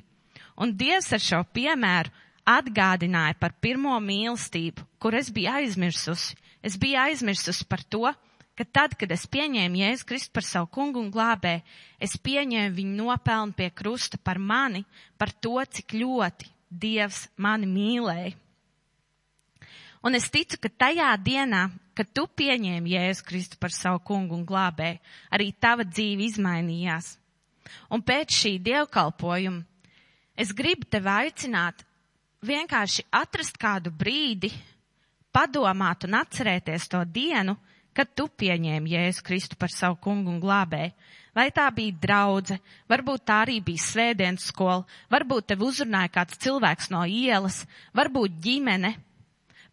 [0.63, 2.11] Un Dievs ar šo piemēru
[2.47, 6.37] atgādināja par pirmo mīlestību, kur es biju aizmirsusi.
[6.63, 8.07] Es biju aizmirsusi par to,
[8.55, 11.57] ka tad, kad es pieņēmu Jēzu Kristu par savu kungu un glābē,
[11.99, 14.85] es pieņēmu viņu nopelnu pie krusta par mani,
[15.17, 18.33] par to, cik ļoti Dievs mani mīlēja.
[20.03, 24.43] Un es ticu, ka tajā dienā, kad tu pieņēmi Jēzu Kristu par savu kungu un
[24.47, 24.97] glābē,
[25.31, 27.13] arī tava dzīve izmainījās.
[27.93, 29.63] Un pēc šī dievkalpojuma
[30.35, 31.85] es gribu tevi aicināt
[32.43, 34.51] vienkārši atrast kādu brīdi,
[35.33, 37.57] padomāt un atcerēties to dienu,
[37.93, 40.93] kad tu pieņēmi Jēzu Kristu par savu kungu un glābēju.
[41.33, 46.91] Vai tā bija draudze, varbūt tā arī bija svētdienas skola, varbūt tev uzrunāja kāds cilvēks
[46.93, 47.63] no ielas,
[47.97, 48.93] varbūt ģimene.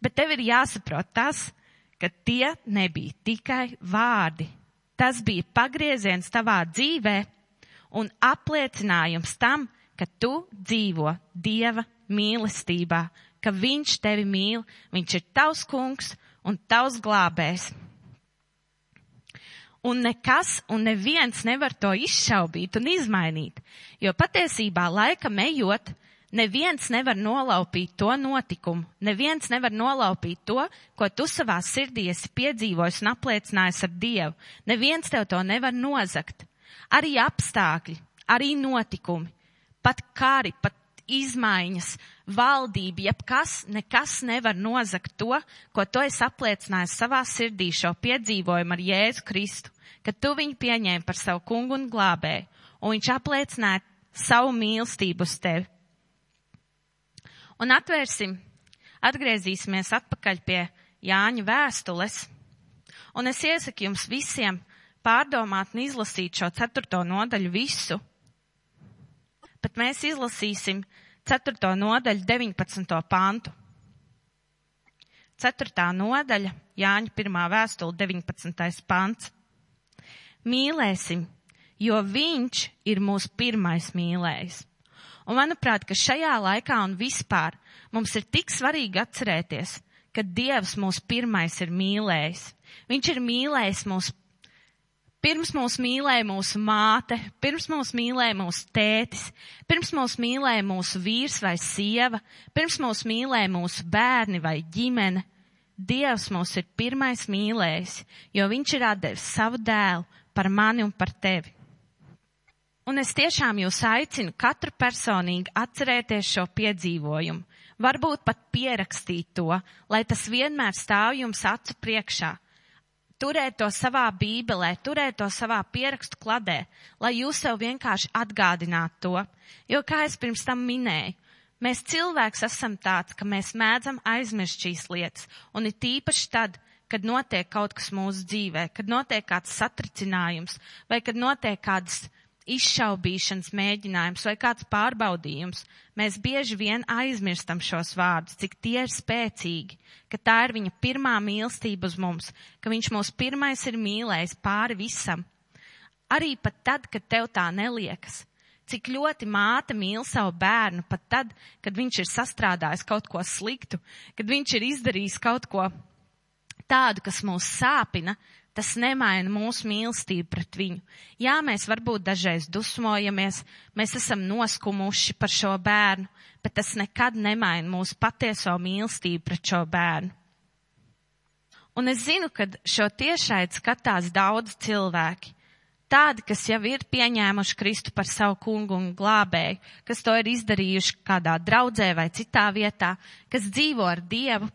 [0.01, 1.51] Bet tev ir jāsaprot tas,
[2.01, 4.47] ka tie nebija tikai vārdi.
[4.97, 7.15] Tas bija pagrieziens tavā dzīvē
[8.01, 13.03] un apliecinājums tam, ka tu dzīvo Dieva mīlestībā,
[13.41, 17.71] ka Viņš tevi mīl, Viņš ir tavs kungs un tavs glābējs.
[19.81, 23.57] Un nekas un neviens nevar to izšaubīt un izmainīt,
[23.97, 25.89] jo patiesībā laika ejot,
[26.31, 33.01] neviens nevar nolaupīt to notikumu, neviens nevar nolaupīt to, ko tu savā sirdī esi piedzīvojis
[33.01, 34.35] un apliecinājis ar Dievu.
[34.69, 36.45] Neviens tev to nevar nozakt.
[36.91, 37.97] Arī apstākļi,
[38.29, 39.31] arī notikumi,
[39.81, 40.75] pat kari, pat
[41.17, 41.91] izmaiņas,
[42.31, 45.35] valdība, jebkas, nekas nevar nozakt to,
[45.75, 49.73] ko tu esi apliecinājis savā sirdī šo piedzīvojumu ar Jēzu Kristu,
[50.05, 52.47] ka tu viņu pieņēmi par savu kungu un glābēju,
[52.81, 55.67] un viņš apliecināja savu mīlestību uz tevi.
[57.61, 58.39] Un atvērsim,
[59.05, 60.61] atgriezīsimies atpakaļ pie
[61.05, 62.15] Jāņa vēstules,
[63.17, 64.59] un es iesaku jums visiem
[65.05, 67.97] pārdomāt un izlasīt šo ceturto nodaļu visu.
[69.61, 70.81] Bet mēs izlasīsim
[71.29, 71.75] 4.
[71.77, 73.01] nodaļu 19.
[73.09, 73.51] pantu.
[75.41, 75.85] 4.
[75.97, 77.37] nodaļa Jāņa 1.
[77.53, 78.81] vēstule 19.
[78.89, 79.31] pants.
[80.45, 81.25] Mīlēsim,
[81.81, 84.63] jo viņš ir mūsu pirmais mīlējs.
[85.29, 87.57] Un manuprāt, ka šajā laikā un vispār
[87.93, 89.77] mums ir tik svarīgi atcerēties,
[90.11, 92.47] ka Dievs mūs pirmais ir mīlējis.
[92.89, 94.09] Viņš ir mīlējis mūs
[95.21, 97.13] Pirms mūs mīlēja mūsu māte,
[97.45, 99.27] pirms mūs mīlēja mūsu tētis,
[99.69, 102.17] pirms mūs mīlēja mūsu vīrs vai sieva,
[102.57, 105.21] pirms mūs mīlēja mūsu bērni vai ģimene.
[105.77, 107.99] Dievs mūs ir pirmais mīlējis,
[108.33, 111.53] jo viņš ir atdevis savu dēlu par mani un par tevi.
[112.89, 117.45] Un es tiešām jūs aicinu katru personīgi atcerēties šo piedzīvojumu,
[117.81, 119.53] varbūt pat pierakstīt to,
[119.89, 122.39] lai tas vienmēr stāv jums acu priekšā
[123.21, 126.63] turēt to savā bībelē, turēt to savā pierakstu kladē,
[126.99, 129.21] lai jūs sev vienkārši atgādinātu to.
[129.69, 131.13] Jo, kā es pirms tam minēju,
[131.61, 136.57] mēs cilvēks esam tāds, ka mēs mēdzam aizmirst šīs lietas, un ir tīpaši tad,
[136.91, 140.57] kad notiek kaut kas mūsu dzīvē, kad notiek kāds satricinājums,
[140.91, 142.09] vai kad notiek kādas
[142.49, 145.63] izšaubīšanas mēģinājums vai kāds pārbaudījums,
[145.97, 149.77] mēs bieži vien aizmirstam šos vārdus, cik tie ir spēcīgi,
[150.09, 154.79] ka tā ir viņa pirmā mīlestība uz mums, ka viņš mūs pirmais ir mīlējis pāri
[154.81, 155.25] visam.
[156.11, 158.25] Arī pat tad, kad tev tā neliekas,
[158.67, 161.31] cik ļoti māte mīl savu bērnu, pat tad,
[161.63, 163.79] kad viņš ir sastrādājis kaut ko sliktu,
[164.17, 165.69] kad viņš ir izdarījis kaut ko
[166.71, 168.15] tādu, kas mūs sāpina,
[168.57, 170.79] tas nemaina mūsu mīlestību pret viņu.
[171.21, 173.41] Jā, mēs varbūt dažreiz dusmojamies,
[173.77, 176.09] mēs esam noskumuši par šo bērnu,
[176.43, 180.11] bet tas nekad nemaina mūsu patieso mīlestību pret šo bērnu.
[181.79, 185.31] Un es zinu, ka šo tiešaid skatās daudz cilvēki.
[185.91, 190.97] Tādi, kas jau ir pieņēmuši Kristu par savu kungu un glābēju, kas to ir izdarījuši
[191.07, 192.93] kādā draudzē vai citā vietā,
[193.31, 194.47] kas dzīvo ar Dievu.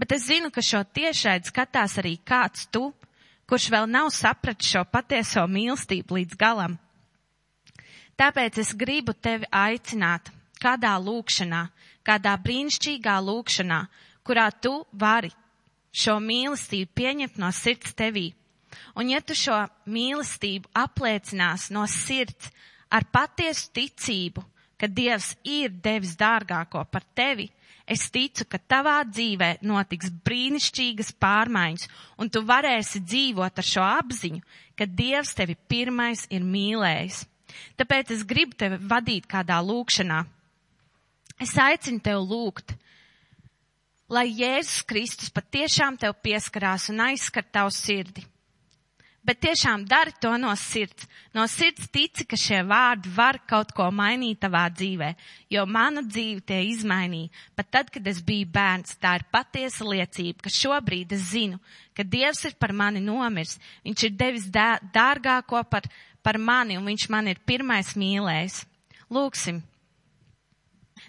[0.00, 2.86] Bet es zinu, ka šo tiešaid skatās arī kāds tu,
[3.50, 6.76] kurš vēl nav sapratis šo patieso mīlestību līdz galam.
[8.20, 10.30] Tāpēc es gribu tevi aicināt
[10.62, 11.64] kādā lūkšanā,
[12.06, 13.80] kādā brīnišķīgā lūkšanā,
[14.22, 15.32] kurā tu vari
[15.90, 18.28] šo mīlestību pieņemt no sirds tevī.
[18.94, 19.56] Un ja tu šo
[19.90, 22.52] mīlestību apliecinās no sirds
[22.90, 24.44] ar patiesu ticību,
[24.78, 27.50] ka Dievs ir devis dārgāko par tevi,
[27.90, 31.88] Es ticu, ka tavā dzīvē notiks brīnišķīgas pārmaiņas,
[32.22, 34.42] un tu varēsi dzīvot ar šo apziņu,
[34.78, 37.24] ka Dievs tevi pirmais ir mīlējis.
[37.80, 40.20] Tāpēc es gribu tevi vadīt kādā lūkšanā.
[41.42, 42.76] Es aicinu tevi lūgt,
[44.12, 48.22] lai Jēzus Kristus patiešām tev pieskarās un aizskar tavu sirdi.
[49.20, 51.04] Bet tiešām dari to no sirds.
[51.36, 55.10] No sirds tici, ka šie vārdi var kaut ko mainīt tavā dzīvē,
[55.52, 57.28] jo mana dzīve tie izmainīja.
[57.54, 61.60] Pat tad, kad es biju bērns, tā ir patiesa liecība, ka šobrīd es zinu,
[61.92, 63.58] ka Dievs ir par mani nomirs.
[63.84, 65.84] Viņš ir devis dārgāko par,
[66.24, 68.64] par mani un viņš man ir pirmais mīlējis.
[69.12, 69.60] Lūksim!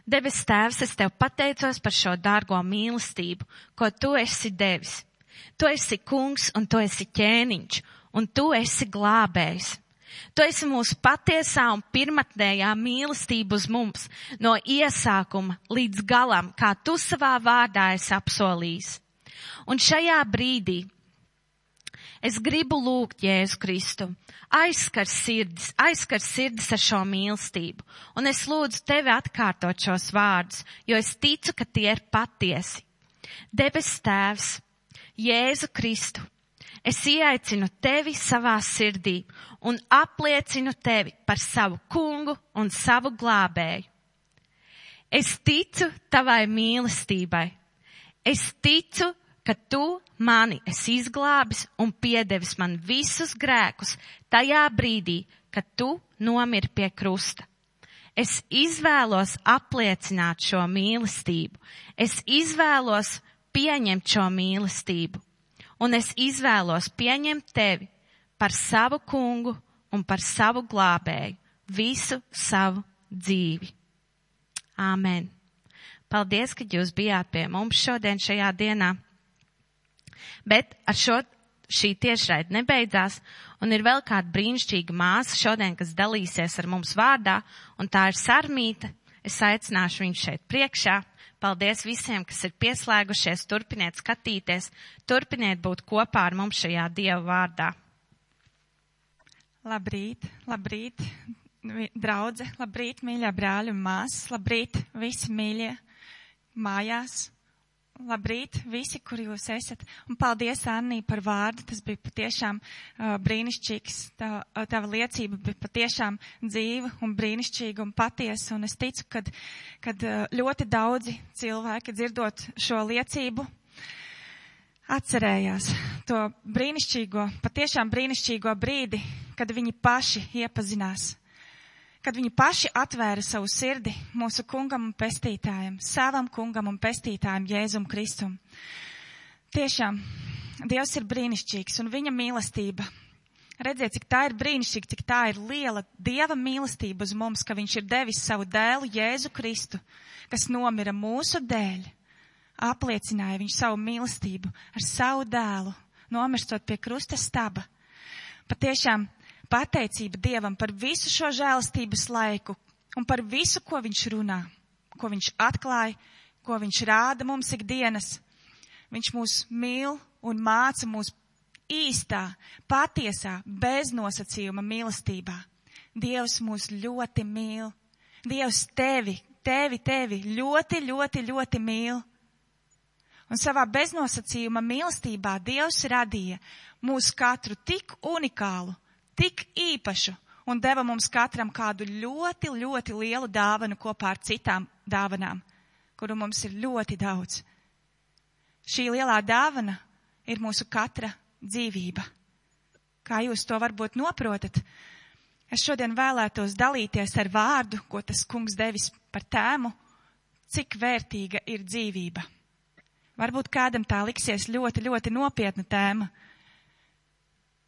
[0.04, 3.48] Debes Tēvs, es Tev pateicos par šo dārgo mīlestību,
[3.80, 5.00] ko Tu esi devis.
[5.56, 7.82] Tu esi kungs un Tu esi ķēniņš
[8.14, 9.76] un tu esi glābējs.
[10.36, 14.08] Tu esi mūsu patiesā un pirmatnējā mīlestība uz mums
[14.40, 18.98] no iesākuma līdz galam, kā tu savā vārdā esi apsolījis.
[19.68, 20.82] Un šajā brīdī
[22.22, 24.08] es gribu lūgt Jēzu Kristu,
[24.54, 27.86] aizskar sirdis, aizskar sirdis ar šo mīlestību.
[28.20, 32.86] Un es lūdzu tevi atkārtot šos vārdus, jo es ticu, ka tie ir patiesi.
[33.52, 34.60] Debes Tēvs,
[35.20, 36.24] Jēzu Kristu,
[36.82, 39.20] Es ieaicinu tevi savā sirdī
[39.70, 43.86] un apliecinu tevi par savu kungu un savu glābēju.
[45.12, 47.52] Es ticu tavai mīlestībai.
[48.26, 49.12] Es ticu,
[49.46, 53.98] ka tu mani esi izglābis un piedevis man visus grēkus
[54.34, 57.46] tajā brīdī, kad tu nomiri pie krusta.
[58.16, 61.60] Es izvēlos apliecināt šo mīlestību.
[61.98, 63.20] Es izvēlos
[63.54, 65.22] pieņemt šo mīlestību
[65.82, 67.90] un es izvēlos pieņemt tevi
[68.38, 69.56] par savu kungu
[69.92, 71.38] un par savu glābēju
[71.72, 73.72] visu savu dzīvi.
[74.82, 75.28] Āmen.
[76.12, 78.96] Paldies, ka jūs bijāt pie mums šodien šajā dienā.
[80.46, 81.22] Bet ar šo
[81.72, 83.20] šī tiešraida nebeidzās,
[83.64, 87.40] un ir vēl kāda brīnišķīga māsa šodien, kas dalīsies ar mums vārdā,
[87.80, 88.92] un tā ir Sarmīta.
[89.24, 90.98] Es aicināšu viņu šeit priekšā.
[91.42, 94.68] Paldies visiem, kas ir pieslēgušies, turpiniet skatīties,
[95.10, 97.72] turpiniet būt kopā ar mums šajā Dieva vārdā.
[99.66, 101.02] Labrīt, labrīt,
[101.98, 105.72] draudze, labrīt, mīļā brāļa un māsas, labrīt, visi mīļie
[106.62, 107.32] mājās.
[108.08, 109.84] Labrīt, visi, kur jūs esat.
[110.10, 111.66] Un paldies, Annī, par vārdu.
[111.70, 114.00] Tas bija patiešām uh, brīnišķīgs.
[114.20, 114.30] Tā,
[114.72, 118.56] tava liecība bija patiešām dzīva un brīnišķīga un patiesa.
[118.58, 119.30] Un es ticu, kad,
[119.84, 123.48] kad uh, ļoti daudzi cilvēki dzirdot šo liecību
[124.92, 125.70] atcerējās
[126.10, 129.00] to brīnišķīgo, patiešām brīnišķīgo brīdi,
[129.40, 131.14] kad viņi paši iepazinās
[132.02, 137.86] kad viņi paši atvēra savu sirdi mūsu kungam un pestītājam, savam kungam un pestītājam Jēzum
[137.90, 138.38] Kristum.
[139.52, 140.00] Tiešām,
[140.62, 142.86] Dievs ir brīnišķīgs un viņa mīlestība.
[143.62, 147.78] Redziet, cik tā ir brīnišķīga, cik tā ir liela Dieva mīlestība uz mums, ka viņš
[147.78, 149.80] ir devis savu dēlu Jēzu Kristu,
[150.30, 151.86] kas nomira mūsu dēļ.
[152.62, 155.74] Apliecināja viņš savu mīlestību ar savu dēlu,
[156.14, 157.66] nomirstot pie krusta staba.
[158.50, 159.08] Patiešām
[159.52, 162.56] pateicība Dievam par visu šo žēlastības laiku
[162.98, 164.42] un par visu, ko Viņš runā,
[164.98, 165.98] ko Viņš atklāja,
[166.46, 168.16] ko Viņš rāda mums ikdienas.
[168.92, 171.14] Viņš mūs mīl un māca mūs
[171.72, 172.26] īstā,
[172.68, 175.38] patiesā, beznosacījuma mīlestībā.
[175.96, 177.72] Dievs mūs ļoti mīl.
[178.28, 182.02] Dievs tevi, tevi, tevi ļoti, ļoti, ļoti mīl.
[183.32, 186.40] Un savā beznosacījuma mīlestībā Dievs radīja
[186.84, 188.76] mūs katru tik unikālu,
[189.22, 190.16] tik īpašu
[190.50, 195.42] un deva mums katram kādu ļoti, ļoti lielu dāvanu kopā ar citām dāvanām,
[195.96, 197.42] kuru mums ir ļoti daudz.
[198.66, 199.78] Šī lielā dāvana
[200.26, 202.04] ir mūsu katra dzīvība.
[203.06, 204.58] Kā jūs to varbūt noprotat?
[205.52, 209.72] Es šodien vēlētos dalīties ar vārdu, ko tas kungs devis par tēmu,
[210.52, 212.24] cik vērtīga ir dzīvība.
[213.22, 216.08] Varbūt kādam tā liksies ļoti, ļoti nopietna tēma,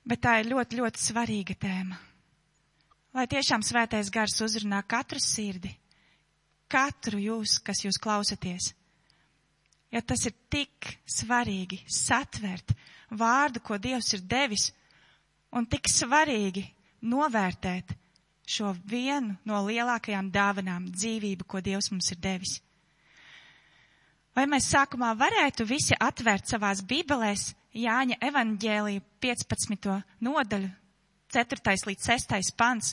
[0.03, 1.99] Bet tā ir ļoti, ļoti svarīga tēma.
[3.13, 5.69] Lai tiešām svētais gars uzrunā katru sirdi,
[6.73, 8.71] katru jūs, kas jūs klausaties.
[9.93, 12.73] Ja tas ir tik svarīgi satvert
[13.13, 14.71] vārdu, ko Dievs ir devis,
[15.53, 16.65] un tik svarīgi
[17.05, 17.93] novērtēt
[18.49, 22.57] šo vienu no lielākajām dāvanām dzīvību, ko Dievs mums ir devis.
[24.33, 29.93] Vai mēs sākumā varētu visi atvērt savās bībelēs Jāņa evaņģēlija 15.
[30.21, 30.69] nodaļu,
[31.33, 31.77] 4.
[31.89, 32.51] līdz 6.
[32.57, 32.91] pants,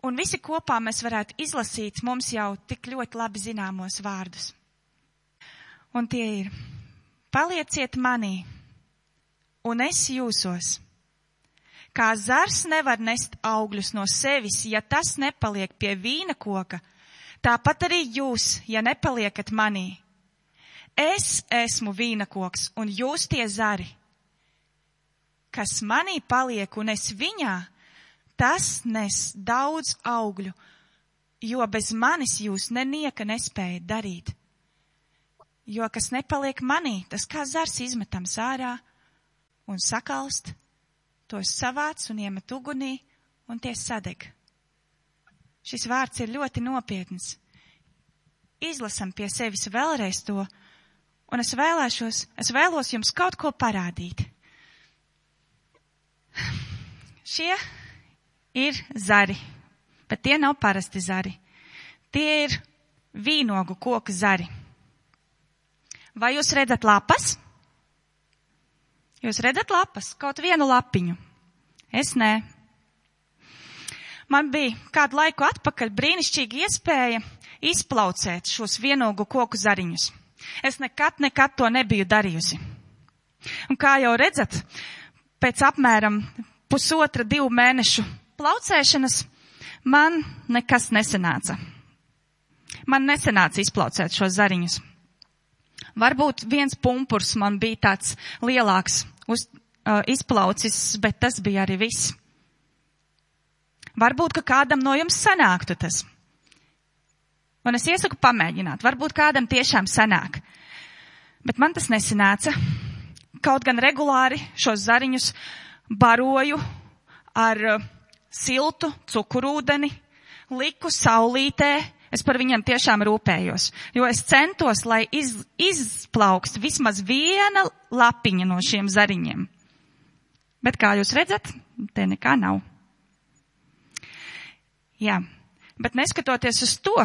[0.00, 4.54] un visi kopā mēs varētu izlasīt mums jau tik ļoti labi zināmos vārdus.
[5.92, 6.48] Un tie ir,
[7.34, 8.46] palieciet manī,
[9.68, 10.78] un es jūsos.
[11.92, 16.78] Kā zars nevar nest augļus no sevis, ja tas nepaliek pie vīna koka,
[17.42, 19.98] tāpat arī jūs, ja nepaliekat manī.
[20.96, 23.88] Es esmu vīna koks un jūs tie zari.
[25.50, 27.54] kas manī paliek un es viņā,
[28.38, 30.52] tas nes daudz augļu,
[31.42, 34.32] jo bez manis jūs nenieka nespējat darīt.
[35.66, 38.76] Jo kas nepaliek manī, tas kā zars izmetams ārā
[39.70, 40.54] un sakalst,
[41.30, 42.98] tos savāc un iemet ugunī
[43.48, 44.30] un tie sadeg.
[45.62, 47.36] Šis vārds ir ļoti nopietns.
[48.60, 50.42] Izlasam pie sevis vēlreiz to,
[51.30, 54.22] un es vēlēšos, es vēlos jums kaut ko parādīt.
[57.30, 57.54] Šie
[58.58, 59.36] ir zari,
[60.10, 61.32] bet tie nav parasti zari.
[62.10, 62.56] Tie ir
[63.14, 64.48] vīnogu koku zari.
[66.18, 67.36] Vai jūs redzat lapas?
[69.22, 71.14] Jūs redzat lapas, kaut vienu lapiņu?
[71.92, 72.40] Es nē.
[74.30, 77.22] Man bija kādu laiku atpakaļ brīnišķīga iespēja
[77.70, 80.10] izplaucēt šos vienogu koku zariņus.
[80.62, 82.58] Es nekad, nekad to nebiju darījusi.
[83.72, 84.60] Un kā jau redzat,
[85.40, 86.20] pēc apmēram
[86.70, 88.04] pusotra, divu mēnešu
[88.40, 89.22] plaucēšanas
[89.84, 91.56] man nekas nesanāca.
[92.86, 94.78] Man nesanāca izplaucēt šos zariņus.
[96.00, 98.14] Varbūt viens pumpurs man bija tāds
[98.44, 102.12] lielāks uz, uh, izplaucis, bet tas bija arī viss.
[104.00, 106.04] Varbūt, ka kādam no jums sanāktu tas.
[107.66, 108.82] Un es iesaku pamēģināt.
[108.84, 110.40] Varbūt kādam tiešām sanāk.
[111.44, 112.54] Bet man tas nesanāca.
[113.44, 115.30] Kaut gan regulāri šos zariņus
[116.00, 116.58] baroju
[117.36, 117.84] ar uh,
[118.30, 119.90] siltu cukurūdeni,
[120.54, 121.70] liku saulītē,
[122.14, 128.58] es par viņiem tiešām rūpējos, jo es centos, lai iz, izplaukst vismaz viena lapiņa no
[128.64, 129.46] šiem zariņiem.
[130.60, 131.52] Bet kā jūs redzat,
[131.96, 132.60] te nekā nav.
[135.00, 135.16] Jā,
[135.80, 136.96] bet neskatoties uz to,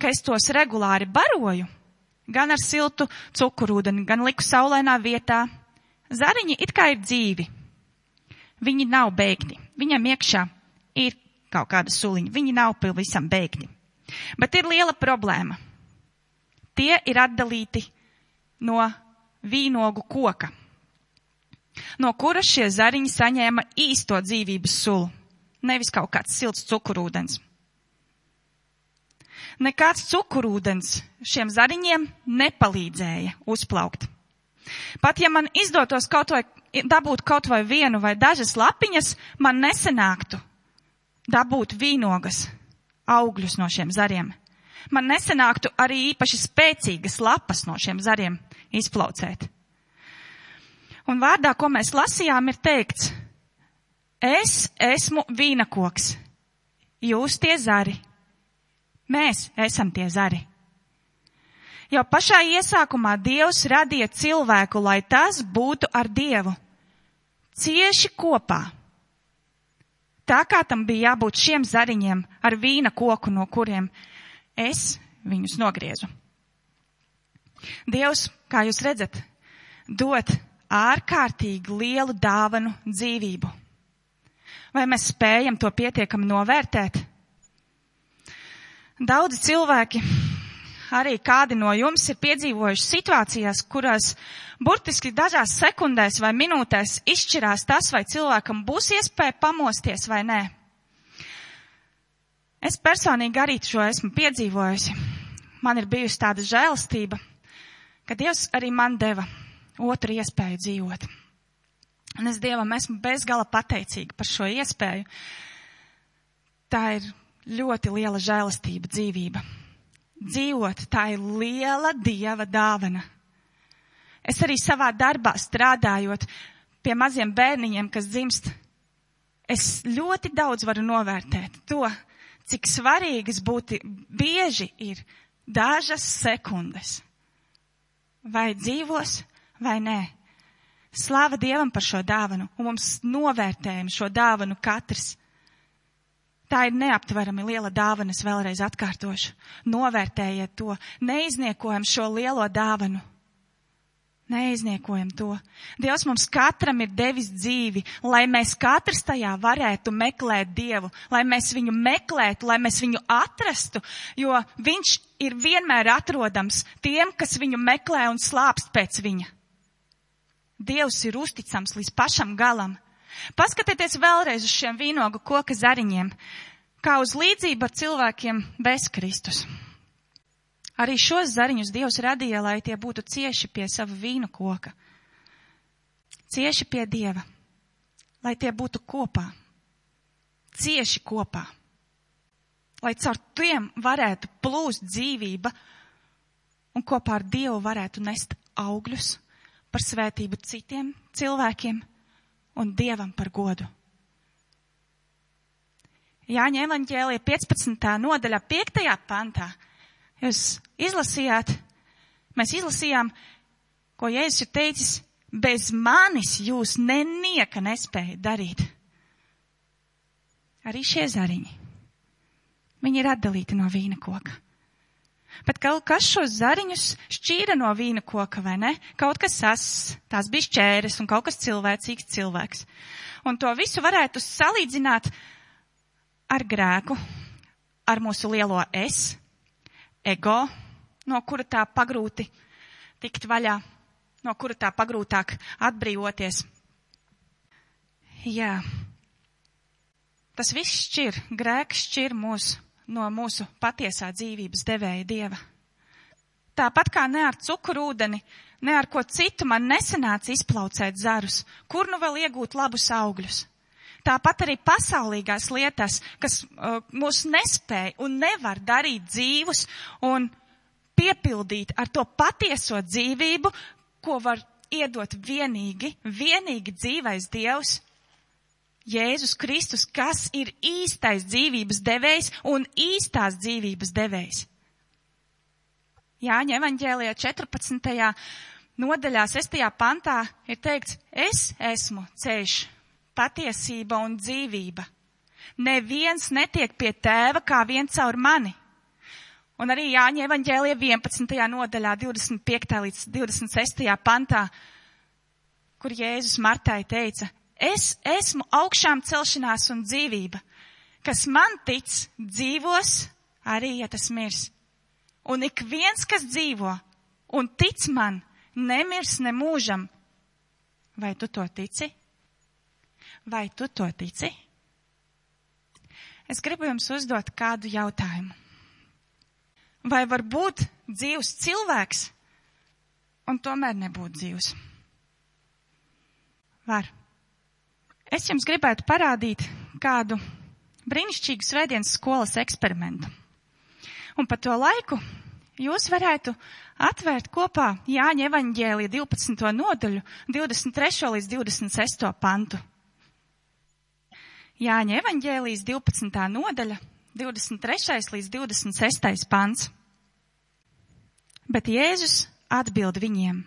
[0.00, 1.66] ka es tos regulāri baroju,
[2.28, 5.44] gan ar siltu cukurūdeni, gan liku saulēnā vietā,
[6.10, 7.46] zariņi it kā ir dzīvi.
[8.64, 9.58] Viņi nav beigti.
[9.76, 10.44] Viņam iekšā
[11.02, 11.16] ir
[11.52, 12.32] kaut kāda suliņa.
[12.32, 13.68] Viņi nav pavisam beigti.
[14.38, 15.58] Bet ir liela problēma.
[16.74, 17.84] Tie ir atdalīti
[18.66, 18.80] no
[19.44, 20.48] vīnogu koka,
[22.02, 25.10] no kura šie zariņi saņēma īsto dzīvības sulu,
[25.62, 27.38] nevis kaut kāds silts cukurūdens.
[29.62, 34.08] Nekāds cukurūdens šiem zariņiem nepalīdzēja uzplaukt.
[35.00, 36.42] Pat ja man izdotos kaut vai
[36.82, 40.40] dabūt kaut vai vienu vai dažas lapiņas, man nesenāktu
[41.30, 42.48] dabūt vīnogas
[43.06, 44.32] augļus no šiem zariem.
[44.92, 48.36] Man nesenāktu arī īpaši spēcīgas lapas no šiem zariem
[48.74, 49.46] izplaucēt.
[51.08, 53.10] Un vārdā, ko mēs lasījām, ir teikts,
[54.24, 56.14] es esmu vīnakoks,
[57.04, 57.96] jūs tie zari,
[59.08, 60.40] mēs esam tie zari.
[61.92, 66.54] Jau pašā iesākumā Dievs radīja cilvēku, lai tas būtu ar Dievu.
[67.54, 68.64] Cieši kopā.
[70.24, 73.90] Tā kā tam bija jābūt šiem zariņiem ar vīna koku, no kuriem
[74.56, 74.96] es
[75.28, 76.08] viņus nogriezu.
[77.86, 79.20] Dievs, kā jūs redzat,
[79.88, 80.32] dod
[80.72, 83.50] ārkārtīgi lielu dāvanu dzīvību.
[84.74, 86.98] Vai mēs spējam to pietiekami novērtēt?
[89.02, 89.98] Daudzi cilvēki
[90.94, 94.12] arī kādi no jums ir piedzīvojuši situācijās, kurās
[94.62, 100.38] burtiski dažās sekundēs vai minūtēs izšķirās tas, vai cilvēkam būs iespēja pamosties vai nē.
[102.62, 104.94] Es personīgi arī šo esmu piedzīvojusi.
[105.66, 107.18] Man ir bijusi tāda žēlastība,
[108.06, 109.26] ka Dievs arī man deva
[109.82, 111.08] otru iespēju dzīvot.
[112.22, 115.02] Un es Dievam esmu bezgala pateicīga par šo iespēju.
[116.70, 117.10] Tā ir
[117.48, 119.42] ļoti liela žēlastība dzīvība
[120.24, 123.02] dzīvot, tā ir liela Dieva dāvana.
[124.24, 126.24] Es arī savā darbā strādājot
[126.84, 128.48] pie maziem bērniņiem, kas dzimst,
[129.48, 131.84] es ļoti daudz varu novērtēt to,
[132.48, 135.02] cik svarīgas būtu bieži ir
[135.44, 137.00] dažas sekundes.
[138.24, 139.18] Vai dzīvos,
[139.60, 140.00] vai nē.
[140.94, 145.16] Slāva Dievam par šo dāvanu, un mums novērtējam šo dāvanu katrs.
[146.52, 149.32] Tā ir neaptverami liela dāvana, es vēlreiz atkārtošu.
[149.72, 153.00] Novērtējiet to, neizniekojam šo lielo dāvanu.
[154.32, 155.34] Neizniekojam to.
[155.76, 161.50] Dievs mums katram ir devis dzīvi, lai mēs katrs tajā varētu meklēt Dievu, lai mēs
[161.52, 163.82] viņu meklētu, lai mēs viņu atrastu,
[164.16, 164.94] jo viņš
[165.28, 169.28] ir vienmēr atrodams tiem, kas viņu meklē un slāpst pēc viņa.
[170.64, 172.78] Dievs ir uzticams līdz pašam galam.
[173.38, 176.10] Paskatieties vēlreiz uz šiem vīnogu koka zariņiem,
[176.84, 179.44] kā uz līdzību ar cilvēkiem bez Kristus.
[180.80, 184.74] Arī šos zariņus Dievs radīja, lai tie būtu cieši pie sava vīnu koka.
[186.34, 187.22] Cieši pie Dieva.
[188.24, 189.26] lai tie būtu kopā,
[190.56, 191.44] cieši kopā,
[192.80, 195.52] lai caur tiem varētu plūst dzīvība
[196.74, 199.18] un kopā ar Dievu varētu nest augļus
[199.68, 201.82] par svētību citiem cilvēkiem
[202.60, 203.66] un Dievam par godu.
[206.30, 207.88] Jāņa evaņģēlija 15.
[208.00, 208.84] nodaļā 5.
[209.08, 209.50] pantā.
[210.22, 211.50] Jūs izlasījāt,
[212.38, 213.10] mēs izlasījām,
[214.00, 214.94] ko Jēzus ir teicis,
[215.28, 218.62] bez manis jūs nenieka nespēja darīt.
[220.64, 221.60] Arī šie zariņi.
[222.84, 224.43] Viņi ir atdalīti no vīna koka.
[225.44, 228.72] Bet kas šos zariņus šķīra no vīna koka, vai ne?
[229.00, 229.64] Kaut kas sas,
[230.08, 232.64] tās bija šķēres un kaut kas cilvēcīgs cilvēks.
[233.28, 235.10] Un to visu varētu salīdzināt
[236.32, 236.96] ar grēku,
[237.86, 239.16] ar mūsu lielo es,
[240.04, 240.44] ego,
[241.06, 242.28] no kura tā pagrūti
[243.04, 243.58] tikt vaļā,
[244.24, 245.36] no kura tā pagrūtāk
[245.68, 246.44] atbrīvoties.
[248.24, 248.56] Jā,
[250.36, 252.54] tas viss šķir, grēks šķir mūs
[252.92, 255.38] no mūsu patiesā dzīvības devēja dieva.
[256.54, 258.20] Tāpat kā ne ar cukurūdeni,
[258.62, 263.44] ne ar ko citu man nesanāca izplaucēt zarus, kur nu vēl iegūt labus augļus.
[264.04, 269.64] Tāpat arī pasaulīgās lietas, kas uh, mūs nespēja un nevar darīt dzīvus
[270.04, 270.28] un
[270.94, 273.50] piepildīt ar to patieso dzīvību,
[274.04, 274.42] ko var
[274.74, 277.78] iedot vienīgi, vienīgi dzīvais Dievs,
[278.84, 284.42] Jēzus Kristus, kas ir īstais dzīvības devējs un īstās dzīvības devējs.
[286.24, 288.10] Jāņa evaņģēlijā 14.
[288.80, 289.56] nodaļā 6.
[289.78, 290.18] pantā
[290.48, 292.58] ir teikts, es esmu ceļš,
[293.16, 294.84] patiesība un dzīvība.
[295.64, 298.52] Neviens netiek pie tēva kā viens caur mani.
[299.60, 301.36] Un arī Jāņa evaņģēlija 11.
[301.52, 302.80] nodaļā 25.
[302.84, 303.84] līdz 26.
[304.04, 304.48] pantā,
[305.78, 307.28] kur Jēzus Martai teica,
[307.60, 310.40] Es esmu augšām celšanās un dzīvība.
[311.04, 311.86] Kas man tic,
[312.18, 313.08] dzīvos,
[313.44, 314.48] arī ja tas mirs.
[315.28, 316.72] Un ik viens, kas dzīvo
[317.34, 318.22] un tic man,
[318.54, 319.86] nemirs ne mūžam.
[320.96, 321.90] Vai tu to tici?
[323.26, 324.30] Vai tu to tici?
[326.28, 328.32] Es gribu jums uzdot kādu jautājumu.
[329.84, 332.06] Vai var būt dzīvs cilvēks
[333.28, 334.54] un tomēr nebūt dzīvs?
[336.64, 336.88] Var.
[338.14, 339.42] Es jums gribētu parādīt
[339.82, 340.20] kādu
[340.86, 343.08] brīnišķīgu svētdienas skolas eksperimentu.
[344.20, 345.00] Un pa to laiku
[345.58, 346.34] jūs varētu
[346.78, 349.50] atvērt kopā Jāņa evaņģēlija 12.
[349.58, 351.10] nodaļu 23.
[351.16, 352.06] līdz 26.
[352.20, 352.60] pantu.
[354.62, 356.28] Jāņa evaņģēlijas 12.
[356.36, 356.78] nodaļa
[357.18, 357.98] 23.
[358.14, 359.26] līdz 26.
[359.30, 359.66] pants.
[361.50, 363.42] Bet Jēzus atbild viņiem.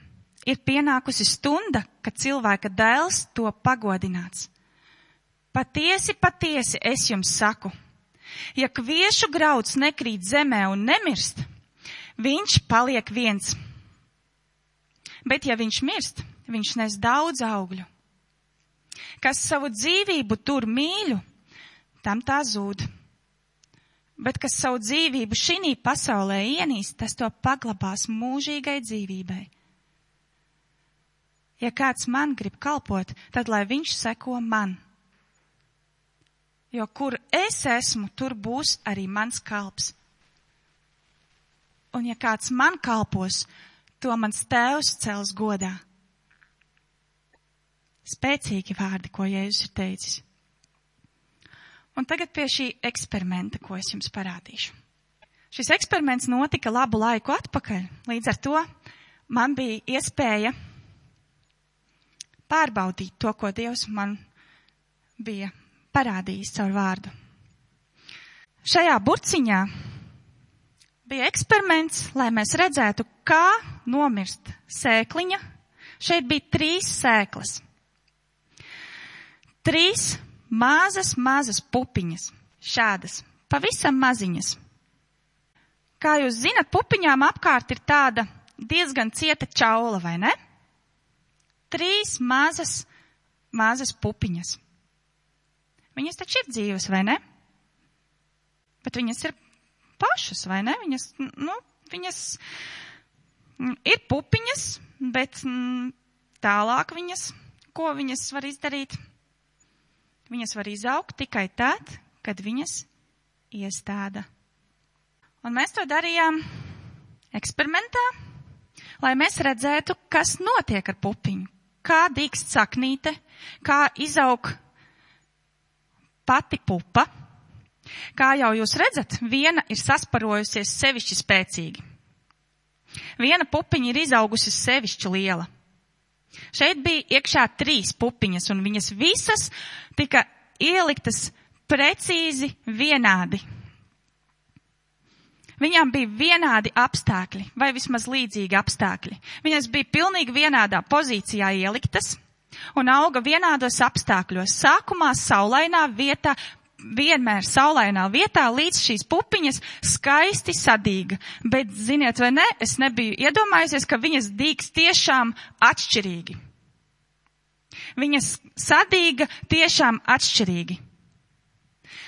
[0.47, 4.47] Ir pienākusi stunda, kad cilvēka dēls to pagodināts.
[5.57, 7.71] Patiesi, patiesi es jums saku,
[8.53, 11.41] ja kviešu grauds nekrīt zemē un nemirst,
[12.21, 13.55] viņš paliek viens.
[15.25, 17.87] Bet ja viņš mirst, viņš nes daudz augļu.
[19.17, 21.17] Kas savu dzīvību tur mīļu,
[22.05, 22.85] tam tā zūd.
[24.13, 29.43] Bet kas savu dzīvību šī pasaulē ienīst, tas to paglabās mūžīgai dzīvībai.
[31.65, 34.83] Ja kāds man grib kalpot, tad lai viņš seko man
[36.71, 39.93] jo kur es esmu, tur būs arī mans kalps.
[41.95, 43.45] Un ja kāds man kalpos,
[43.99, 45.73] to mans tēvs cels godā.
[48.07, 50.19] Spēcīgi vārdi, ko Jēzus ir teicis.
[51.97, 54.75] Un tagad pie šī eksperimenta, ko es jums parādīšu.
[55.49, 58.59] Šis eksperiments notika labu laiku atpakaļ, līdz ar to
[59.33, 60.53] man bija iespēja
[62.47, 64.13] pārbaudīt to, ko Dievs man
[65.17, 65.49] bija
[65.97, 67.11] parādījis caur vārdu.
[68.67, 69.59] Šajā burciņā
[71.07, 73.57] bija eksperiments, lai mēs redzētu, kā
[73.89, 75.39] nomirst sēkliņa.
[75.97, 77.55] Šeit bija trīs sēklas.
[79.65, 80.03] Trīs
[80.51, 82.29] mazas, mazas pupiņas.
[82.67, 84.51] Šādas, pavisam maziņas.
[86.03, 88.27] Kā jūs zinat, pupiņām apkārt ir tāda
[88.57, 90.33] diezgan cieta čaula, vai ne?
[91.73, 92.83] Trīs mazas,
[93.55, 94.57] mazas pupiņas.
[95.97, 97.17] Viņas taču ir dzīves, vai ne?
[98.85, 99.33] Bet viņas ir
[100.01, 100.75] pašas, vai ne?
[100.83, 101.07] Viņas,
[101.41, 101.55] nu,
[101.91, 102.19] viņas
[103.87, 104.65] ir pupiņas,
[105.13, 105.89] bet mm,
[106.43, 107.31] tālāk viņas,
[107.75, 108.93] ko viņas var izdarīt?
[110.29, 112.81] Viņas var izaugt tikai tad, kad viņas
[113.55, 114.25] iestāda.
[115.47, 116.41] Un mēs to darījām
[117.37, 118.03] eksperimentā,
[119.03, 121.47] lai mēs redzētu, kas notiek ar pupiņu.
[121.87, 123.13] Kā dīkst saknīte,
[123.63, 124.49] kā izaug
[126.27, 127.07] pati pupa.
[128.17, 131.85] Kā jau jūs redzat, viena ir sasparojusies sevišķi spēcīgi.
[133.21, 135.47] Viena pupiņa ir izaugusi sevišķi liela.
[136.53, 139.47] Šeit bija iekšā trīs pupiņas, un viņas visas
[139.97, 140.25] tika
[140.61, 141.31] ieliktas
[141.69, 143.39] precīzi vienādi.
[145.57, 149.15] Viņām bija vienādi apstākļi, vai vismaz līdzīgi apstākļi.
[149.45, 152.13] Viņas bija pilnīgi vienādā pozīcijā ieliktas
[152.77, 154.55] un auga vienādos apstākļos.
[154.61, 156.35] Sākumā saulainā vietā,
[156.77, 159.61] vienmēr saulainā vietā, līdz šīs pupiņas
[159.95, 161.17] skaisti sadīga.
[161.43, 165.33] Bet, ziniet vai ne, es nebiju iedomājusies, ka viņas dīgs tiešām
[165.69, 166.37] atšķirīgi.
[167.97, 170.77] Viņas sadīga tiešām atšķirīgi.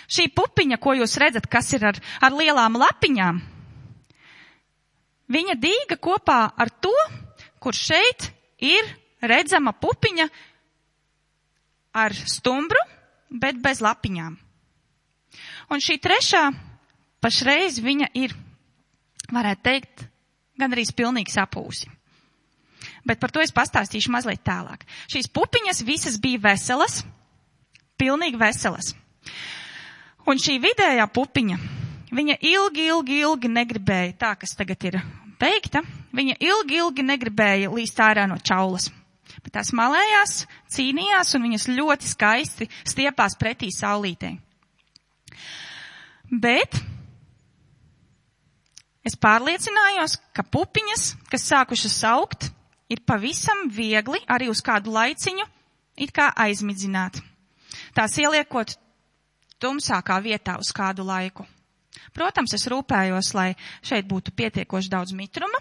[0.10, 3.42] Šī pupiņa, ko jūs redzat, kas ir ar, ar lielām lapiņām,
[5.30, 6.96] viņa dīga kopā ar to,
[7.62, 8.90] kur šeit ir
[9.22, 10.28] redzama pupiņa
[12.00, 12.82] ar stumbru,
[13.30, 14.38] bet bez lapiņām.
[15.70, 16.44] Un šī trešā
[17.22, 18.34] pašreiz viņa ir,
[19.30, 20.06] varētu teikt,
[20.60, 21.90] gandrīz pilnīgi sapūsi.
[23.06, 24.86] Bet par to es pastāstīšu mazliet tālāk.
[25.12, 27.04] Šīs pupiņas visas bija veselas,
[28.00, 28.94] pilnīgi veselas.
[30.30, 31.58] Un šī vidējā pupiņa,
[32.16, 35.00] viņa ilgi, ilgi, ilgi negribēja, tā kas tagad ir
[35.40, 35.82] beigta,
[36.16, 38.90] viņa ilgi, ilgi negribēja līst ārā no čaulas.
[39.50, 44.36] Tās malējās, cīnījās un viņas ļoti skaisti stiepās pretī saulītei.
[46.30, 46.78] Bet
[49.06, 52.52] es pārliecinājos, ka pupiņas, kas sākušas augt,
[52.90, 55.48] ir pavisam viegli arī uz kādu laiciņu
[56.00, 57.18] it kā aizmidzināt.
[57.98, 58.76] Tās ieliekot
[59.60, 61.46] tumsākā vietā uz kādu laiku.
[62.14, 63.52] Protams, es rūpējos, lai
[63.86, 65.60] šeit būtu pietiekoši daudz mitruma,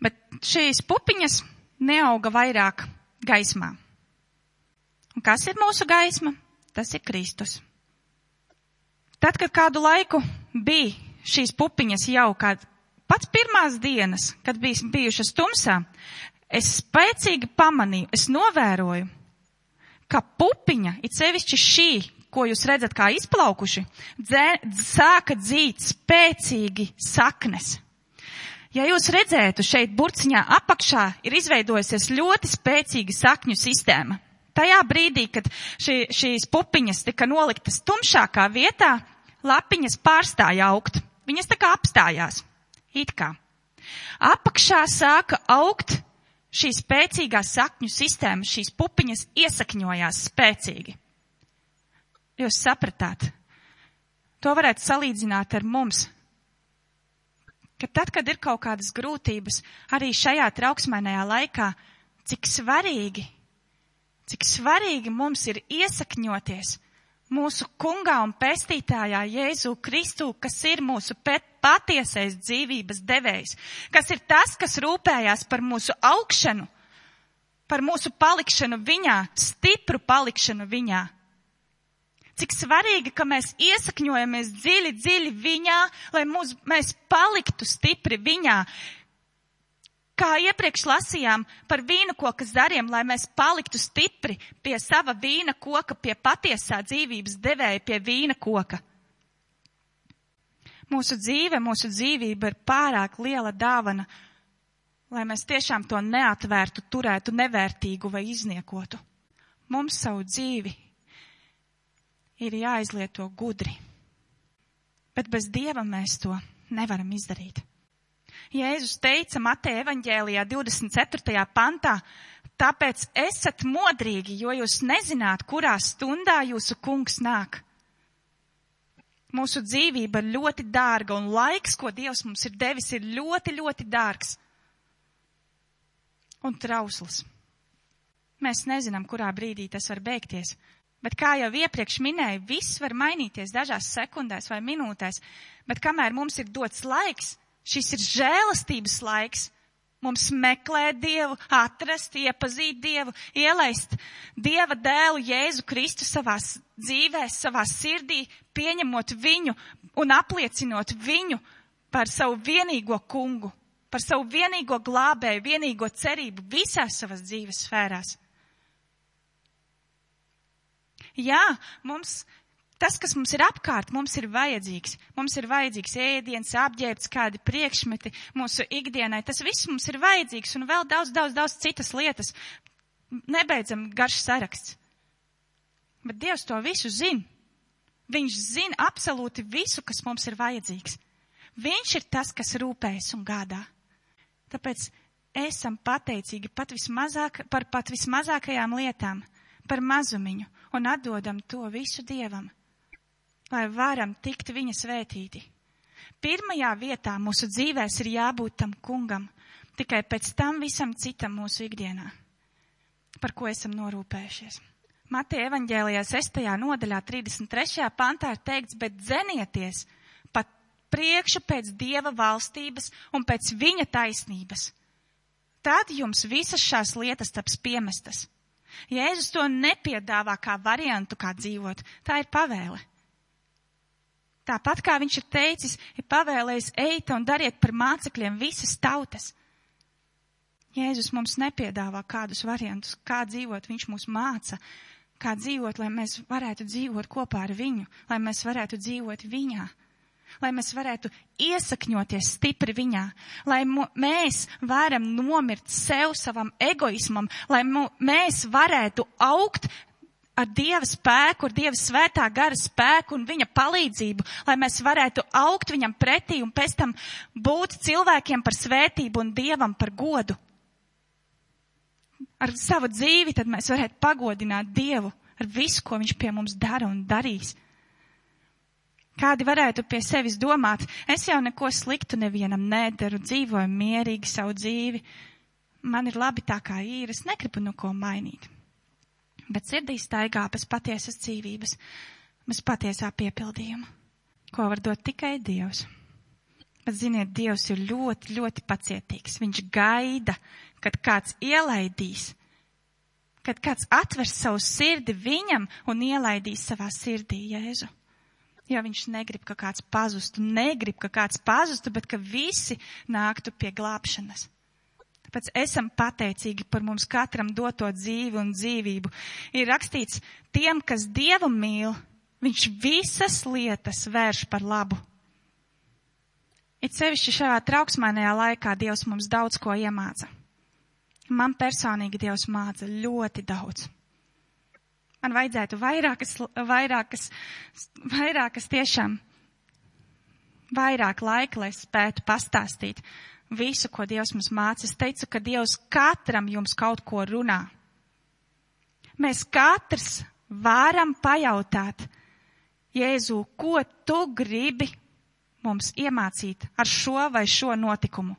[0.00, 1.42] bet šīs pupiņas
[1.80, 2.86] neauga vairāk
[3.26, 3.72] gaismā.
[5.16, 6.34] Un kas ir mūsu gaisma?
[6.74, 7.58] Tas ir Kristus.
[9.18, 10.20] Tad, kad kādu laiku
[10.54, 10.94] bija
[11.26, 12.62] šīs pupiņas jau kād
[13.10, 15.80] pats pirmās dienas, kad bija bijušas tumsā,
[16.48, 19.08] es spēcīgi pamanīju, es novēroju,
[20.08, 21.90] ka pupiņa, it sevišķi šī,
[22.30, 23.84] ko jūs redzat kā izplaukuši,
[24.20, 24.46] dzē,
[24.84, 27.78] sāka dzīt spēcīgi saknes.
[28.78, 34.18] Ja jūs redzētu šeit burciņā apakšā ir izveidojusies ļoti spēcīga sakņu sistēma.
[34.54, 35.48] Tajā brīdī, kad
[35.82, 38.92] šī, šīs pupiņas tika noliktas tumšākā vietā,
[39.46, 41.00] lapiņas pārstāja augt.
[41.26, 42.44] Viņas tā kā apstājās.
[42.94, 43.32] It kā.
[44.30, 45.96] Apakšā sāka augt
[46.54, 50.94] šī spēcīgā sakņu sistēma, šīs pupiņas iesakņojās spēcīgi.
[52.38, 53.26] Jūs sapratāt?
[54.38, 56.06] To varētu salīdzināt ar mums.
[57.78, 59.62] Ka tad, kad ir kaut kādas grūtības,
[59.94, 61.68] arī šajā trauksmēnajā laikā,
[62.26, 63.22] cik svarīgi,
[64.28, 66.76] cik svarīgi mums ir iesakņoties
[67.34, 73.54] mūsu kungā un pestītājā Jēzu Kristu, kas ir mūsu patiesais dzīvības devējs,
[73.92, 76.66] kas ir tas, kas rūpējās par mūsu augšanu,
[77.68, 81.04] par mūsu palikšanu viņā, stipru palikšanu viņā.
[82.38, 85.78] Cik svarīgi, ka mēs iesakņojamies dziļi, dziļi viņā,
[86.14, 88.60] lai mūs, mēs paliktu stipri viņā,
[90.18, 95.98] kā iepriekš lasījām par vīna koka zariem, lai mēs paliktu stipri pie sava vīna koka,
[95.98, 98.78] pie patiesā dzīvības devēja, pie vīna koka.
[100.88, 104.06] Mūsu dzīve, mūsu dzīvība ir pārāk liela dāvana,
[105.12, 109.00] lai mēs tiešām to neatvērtu, turētu nevērtīgu vai izniekotu.
[109.68, 110.72] Mums savu dzīvi
[112.38, 113.74] ir jāizlieto gudri.
[115.14, 116.36] Bet bez Dieva mēs to
[116.70, 117.60] nevaram izdarīt.
[118.54, 121.44] Jēzus teica Mateja evaņģēlijā 24.
[121.52, 121.98] pantā,
[122.58, 127.60] tāpēc esat modrīgi, jo jūs nezināt, kurā stundā jūsu kungs nāk.
[129.36, 133.84] Mūsu dzīvība ir ļoti dārga un laiks, ko Dievs mums ir devis, ir ļoti, ļoti
[133.84, 134.38] dārgs
[136.48, 137.24] un trausls.
[138.40, 140.54] Mēs nezinām, kurā brīdī tas var beigties.
[141.02, 145.20] Bet kā jau iepriekš minēju, viss var mainīties dažās sekundēs vai minūtēs,
[145.68, 147.36] bet kamēr mums ir dots laiks,
[147.68, 149.48] Šis ir žēlastības laiks.
[149.98, 153.96] Mums meklēt Dievu, atrast, iepazīt Dievu, ielaist
[154.38, 158.20] Dieva dēlu Jēzu Kristu savās dzīvēs, savā sirdī,
[158.54, 159.56] pieņemot viņu
[159.98, 161.40] un apliecinot viņu
[161.90, 163.50] par savu vienīgo kungu,
[163.90, 168.14] par savu vienīgo glābēju, vienīgo cerību visās savas dzīves sfērās.
[171.18, 171.42] Jā,
[171.86, 172.22] mums
[172.78, 174.92] Tas, kas mums ir apkārt, mums ir vajadzīgs.
[175.18, 179.24] Mums ir vajadzīgs ēdiens, apģērbts, kādi priekšmeti mūsu ikdienai.
[179.26, 182.30] Tas viss mums ir vajadzīgs un vēl daudz, daudz, daudz citas lietas.
[183.10, 184.76] Nebeidzam garš saraksts.
[186.06, 187.26] Bet Dievs to visu zina.
[188.14, 190.94] Viņš zina absolūti visu, kas mums ir vajadzīgs.
[191.58, 193.58] Viņš ir tas, kas rūpējas un gādā.
[194.54, 194.86] Tāpēc
[195.36, 199.20] esam pateicīgi pat vismazāk, par pat vismazākajām lietām,
[199.68, 200.46] par mazumiņu
[200.76, 202.48] un atdodam to visu Dievam,
[203.52, 205.42] lai varam tikt viņa svētīti.
[206.22, 209.28] Pirmajā vietā mūsu dzīvēs ir jābūt tam kungam,
[209.78, 212.08] tikai pēc tam visam citam mūsu ikdienā,
[213.20, 214.58] par ko esam norūpējušies.
[215.08, 216.42] Mateja evaņģēlijā 6.
[216.60, 217.86] nodaļā 33.
[217.96, 219.86] pantā ir teikts, bet dzenieties
[220.32, 220.50] pat
[220.92, 224.66] priekšu pēc Dieva valstības un pēc viņa taisnības.
[225.64, 228.26] Tad jums visas šās lietas taps piemestas.
[228.92, 231.82] Jēzus to nepiedāvā kā variantu, kā dzīvot.
[232.06, 232.80] Tā ir pavēle.
[234.48, 239.32] Tāpat kā viņš ir teicis, ir pavēlējis eita un dariet par mācekļiem visas tautas.
[240.76, 244.58] Jēzus mums nepiedāvā kādus variantus, kā dzīvot, viņš mūs māca,
[245.20, 249.66] kā dzīvot, lai mēs varētu dzīvot kopā ar viņu, lai mēs varētu dzīvot viņā,
[250.42, 251.10] lai mēs varētu
[251.48, 253.04] iesakņoties stipri viņā,
[253.48, 259.68] lai mēs varam nomirt sev savam egoismam, lai mēs varētu augt
[260.38, 265.72] ar Dieva spēku, ar Dieva svētā gara spēku un viņa palīdzību, lai mēs varētu augt
[265.74, 266.94] viņam pretī un pēc tam
[267.34, 270.38] būt cilvēkiem par svētību un Dievam par godu
[272.38, 276.86] ar savu dzīvi, tad mēs varētu pagodināt Dievu ar visu, ko Viņš pie mums dara
[276.86, 277.54] un darīs.
[279.18, 285.02] Kādi varētu pie sevis domāt, es jau neko sliktu nevienam nedaru, dzīvoju mierīgi savu dzīvi,
[285.90, 288.46] man ir labi tā kā ir, es negribu neko mainīt.
[289.48, 291.74] Bet sirdī staigā bez patiesas dzīvības,
[292.46, 293.90] bez patiesā piepildījuma,
[294.54, 295.82] ko var dot tikai Dievs.
[296.86, 299.40] Bet ziniet, Dievs ir ļoti, ļoti pacietīgs.
[299.42, 300.38] Viņš gaida,
[300.80, 302.30] kad kāds ielaidīs,
[303.44, 307.90] kad kāds atvers savu sirdi viņam un ielaidīs savā sirdī Jēzu.
[308.68, 312.76] Jo viņš negrib, ka kāds pazustu, negrib, ka kāds pazustu, bet ka visi
[313.08, 314.48] nāktu pie glābšanas.
[315.28, 319.10] Tāpēc esam pateicīgi par mums katram doto dzīvi un dzīvību.
[319.60, 320.22] Ir rakstīts,
[320.56, 321.92] tiem, kas Dievu mīl,
[322.44, 324.96] viņš visas lietas vērš par labu.
[326.80, 330.30] It sevišķi šajā trauksmēnajā laikā Dievs mums daudz ko iemāca.
[331.28, 333.88] Man personīgi Dievs māca ļoti daudz.
[335.22, 336.36] Man vajadzētu vairākas,
[336.68, 337.28] vairākas,
[338.12, 339.16] vairākas tiešām,
[340.78, 343.02] vairāk laika, lai spētu pastāstīt
[343.50, 344.86] visu, ko Dievs mums māca.
[344.86, 347.64] Es teicu, ka Dievs katram jums kaut ko runā.
[349.18, 352.06] Mēs katrs varam pajautāt,
[352.94, 354.88] Jēzu, ko tu gribi
[355.62, 358.38] mums iemācīt ar šo vai šo notikumu?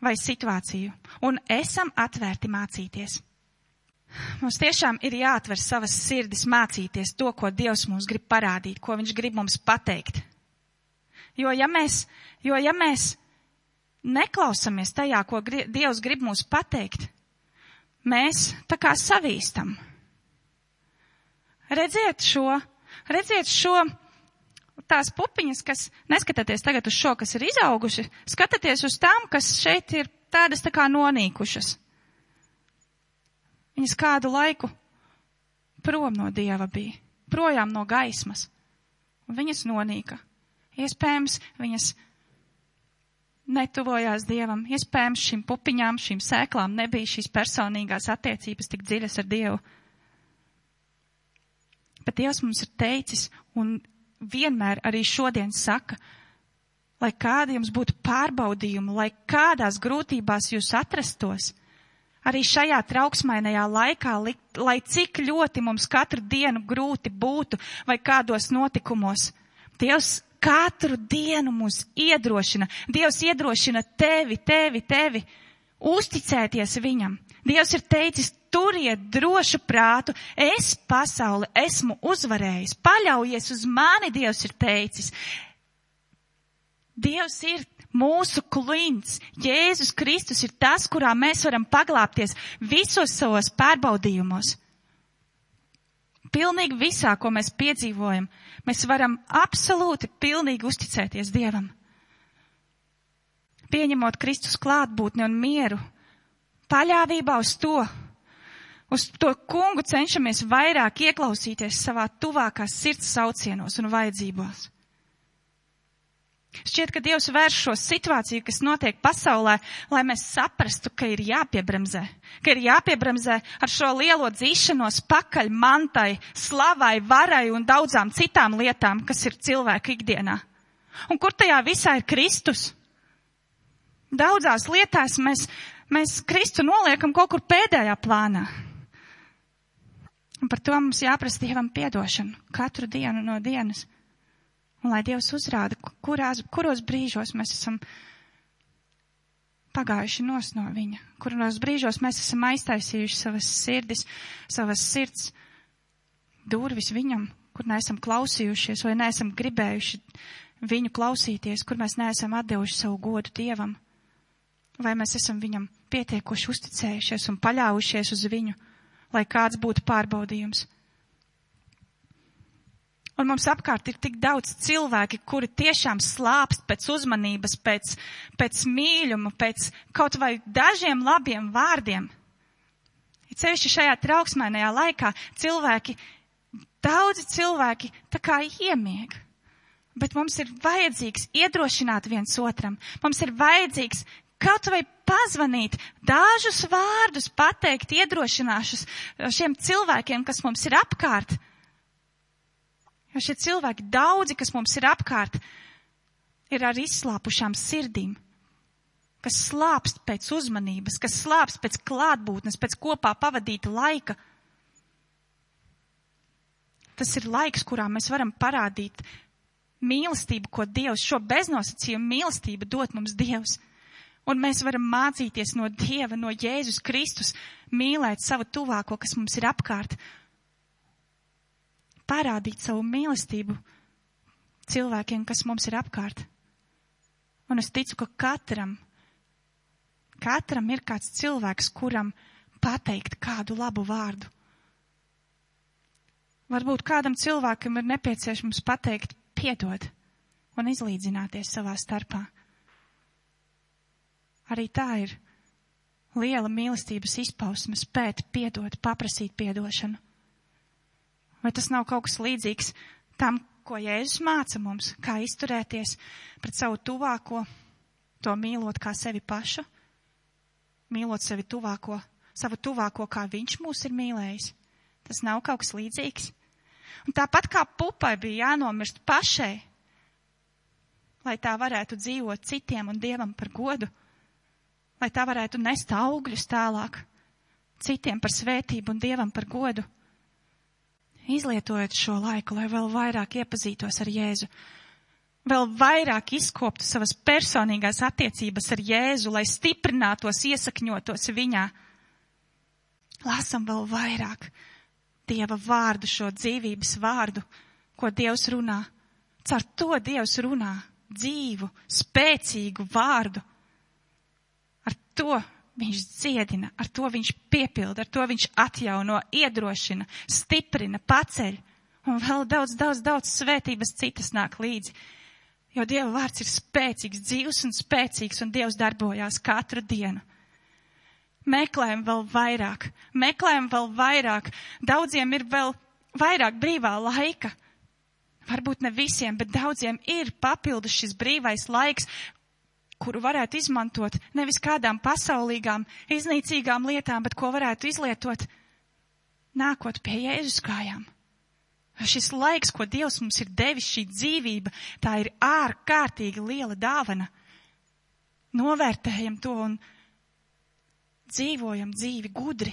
[0.00, 0.92] vai situāciju,
[1.28, 3.20] un esam atvērti mācīties.
[4.40, 9.14] Mums tiešām ir jāatver savas sirdis mācīties to, ko Dievs mums grib parādīt, ko Viņš
[9.16, 10.22] grib mums pateikt.
[11.38, 12.04] Jo ja mēs,
[12.42, 13.14] jo ja mēs
[14.02, 17.06] neklausamies tajā, ko gri, Dievs grib mums pateikt,
[18.04, 19.76] mēs tā kā savīstam.
[21.70, 22.58] Redziet šo,
[23.06, 23.76] redziet šo
[24.90, 29.94] tās pupiņas, kas neskatieties tagad uz šo, kas ir izauguši, skatieties uz tām, kas šeit
[29.94, 31.76] ir tādas tā kā nonīkušas.
[33.78, 34.70] Viņas kādu laiku
[35.84, 36.96] prom no dieva bija,
[37.32, 38.48] projām no gaismas,
[39.28, 40.18] un viņas nonīka.
[40.80, 41.90] Iespējams, viņas
[43.50, 49.60] netuvojās dievam, iespējams, šīm pupiņām, šīm sēklām nebija šīs personīgās attiecības tik dziļas ar dievu.
[52.06, 53.26] Bet Dievs mums ir teicis
[53.58, 53.76] un
[54.20, 55.98] vienmēr arī šodien saka,
[57.00, 61.52] lai kādi jums būtu pārbaudījumi, lai kādās grūtībās jūs atrastos,
[62.26, 64.16] arī šajā trauksmainajā laikā,
[64.60, 69.30] lai cik ļoti mums katru dienu grūti būtu vai kādos notikumos,
[69.80, 72.68] Dievs katru dienu mūs iedrošina.
[72.92, 75.22] Dievs iedrošina tevi, tevi, tevi
[75.80, 77.16] uzticēties viņam.
[77.48, 84.52] Dievs ir teicis, turiet drošu prātu, es pasauli esmu uzvarējis, paļaujies uz mani, Dievs ir
[84.60, 85.12] teicis.
[87.00, 87.64] Dievs ir
[87.96, 94.56] mūsu klints, Jēzus Kristus ir tas, kurā mēs varam paglāpties visos savos pārbaudījumos.
[96.30, 98.28] Pilnīgi visā, ko mēs piedzīvojam,
[98.66, 101.66] mēs varam absolūti pilnīgi uzticēties Dievam.
[103.70, 105.78] Pieņemot Kristus klātbūtni un mieru,
[106.70, 107.82] paļāvībā uz to,
[108.90, 114.68] uz to kungu cenšamies vairāk ieklausīties savā tuvākās sirds saucienos un vajadzībās.
[116.50, 119.54] Šķiet, ka Dievs vērš šo situāciju, kas notiek pasaulē,
[119.92, 122.02] lai mēs saprastu, ka ir jāpiebremzē,
[122.42, 129.04] ka ir jāpiebremzē ar šo lielo dzīšanos pakaļ mantai, slavai, varai un daudzām citām lietām,
[129.06, 130.40] kas ir cilvēku ikdienā.
[131.08, 132.72] Un kur tajā visā ir Kristus?
[134.10, 135.46] Daudzās lietās mēs,
[135.86, 138.42] mēs Kristu noliekam kaut kur pēdējā plānā.
[140.42, 143.86] Un par to mums jāprasa Dievam piedošanu katru dienu no dienas.
[144.80, 147.76] Un lai Dievs uzrāda, kurās, kuros brīžos mēs esam
[149.76, 154.06] pagājuši nos no viņa, kuros brīžos mēs esam aiztaisījuši savas sirdis,
[154.50, 155.28] savas sirds
[156.50, 160.00] durvis viņam, kur neesam klausījušies vai neesam gribējuši
[160.70, 163.76] viņu klausīties, kur mēs neesam atdevuši savu godu Dievam,
[164.80, 168.56] vai mēs esam viņam pietiekuši uzticējušies un paļaujušies uz viņu,
[169.14, 170.66] lai kāds būtu pārbaudījums.
[173.20, 177.92] Un mums apkārt ir tik daudz cilvēki, kuri tiešām slāpst pēc uzmanības, pēc,
[178.40, 179.66] pēc mīļuma, pēc
[179.96, 182.06] kaut vai dažiem labiem vārdiem.
[183.28, 185.10] Ir cevišķi šajā trauksmēnajā laikā
[185.42, 185.96] cilvēki,
[186.80, 189.12] daudzi cilvēki tā kā iemieg.
[190.00, 192.78] Bet mums ir vajadzīgs iedrošināt viens otram.
[193.04, 194.06] Mums ir vajadzīgs
[194.40, 195.76] kaut vai pazvanīt,
[196.08, 198.86] dažus vārdus pateikt, iedrošināšus
[199.28, 201.36] šiem cilvēkiem, kas mums ir apkārt
[203.20, 205.34] Jo šie cilvēki, daudzi, kas mums ir apkārt,
[206.48, 208.14] ir ar izslāpušām sirdīm,
[209.20, 214.16] kas slāpst pēc uzmanības, kas slāpst pēc klātbūtnes, pēc kopā pavadīta laika.
[216.96, 219.04] Tas ir laiks, kurā mēs varam parādīt
[219.84, 223.58] mīlestību, ko Dievs, šo beznosacījumu mīlestību dot mums Dievs.
[224.24, 227.34] Un mēs varam mācīties no Dieva, no Jēzus Kristus,
[227.68, 230.00] mīlēt savu tuvāko, kas mums ir apkārt,
[232.10, 233.54] parādīt savu mīlestību
[234.70, 236.24] cilvēkiem, kas mums ir apkārt.
[237.50, 238.76] Un es ticu, ka katram,
[240.22, 242.12] katram ir kāds cilvēks, kuram
[242.62, 244.28] pateikt kādu labu vārdu.
[246.50, 249.86] Varbūt kādam cilvēkam ir nepieciešams pateikt piedod
[250.58, 252.24] un izlīdzināties savā starpā.
[254.50, 255.14] Arī tā ir
[256.18, 260.09] liela mīlestības izpausme spēt piedot, paprasīt piedošanu.
[261.40, 262.74] Vai tas nav kaut kas līdzīgs
[263.20, 265.96] tam, ko Jēzus māca mums, kā izturēties
[266.42, 267.44] pret savu tuvāko,
[268.20, 269.64] to mīlot kā sevi pašu,
[270.92, 272.00] mīlot sevi tuvāko,
[272.36, 274.50] savu tuvāko, kā viņš mūs ir mīlējis.
[275.06, 276.30] Tas nav kaut kas līdzīgs.
[277.08, 279.54] Un tāpat kā pupai bija jānomirst pašai,
[281.24, 283.88] lai tā varētu dzīvot citiem un dievam par godu,
[285.00, 287.00] lai tā varētu nest augļus tālāk
[287.80, 289.84] citiem par svētību un dievam par godu
[291.28, 294.48] izlietojot šo laiku, lai vēl vairāk iepazītos ar Jēzu,
[295.50, 301.68] vēl vairāk izkoptu savas personīgās attiecības ar Jēzu, lai stiprinātos, iesakņotos viņā.
[303.26, 304.50] Lasam vēl vairāk
[305.30, 307.42] Dieva vārdu, šo dzīvības vārdu,
[307.94, 308.80] ko Dievs runā.
[309.46, 310.72] Caur to Dievs runā
[311.10, 313.42] dzīvu, spēcīgu vārdu.
[314.86, 315.38] Ar to
[315.80, 321.58] viņš dziedina, ar to viņš piepilda, ar to viņš atjauno, iedrošina, stiprina, paceļ.
[322.08, 324.94] Un vēl daudz, daudz, daudz svētības citas nāk līdzi.
[325.76, 330.22] Jo Dieva vārds ir spēcīgs, dzīvs un spēcīgs, un Dievs darbojās katru dienu.
[331.50, 334.50] Meklējam vēl vairāk, meklējam vēl vairāk.
[334.84, 335.72] Daudziem ir vēl
[336.20, 337.52] vairāk brīvā laika.
[338.50, 342.08] Varbūt ne visiem, bet daudziem ir papildus šis brīvais laiks,
[343.00, 348.44] kuru varētu izmantot nevis kādām pasaulīgām, iznīcīgām lietām, bet ko varētu izlietot
[349.56, 351.06] nākot pie Jēzus kājām.
[352.00, 354.72] Šis laiks, ko Dievs mums ir devis, šī dzīvība,
[355.04, 357.26] tā ir ārkārtīgi liela dāvana.
[358.56, 359.74] Novērtējam to un
[361.30, 362.72] dzīvojam dzīvi gudri.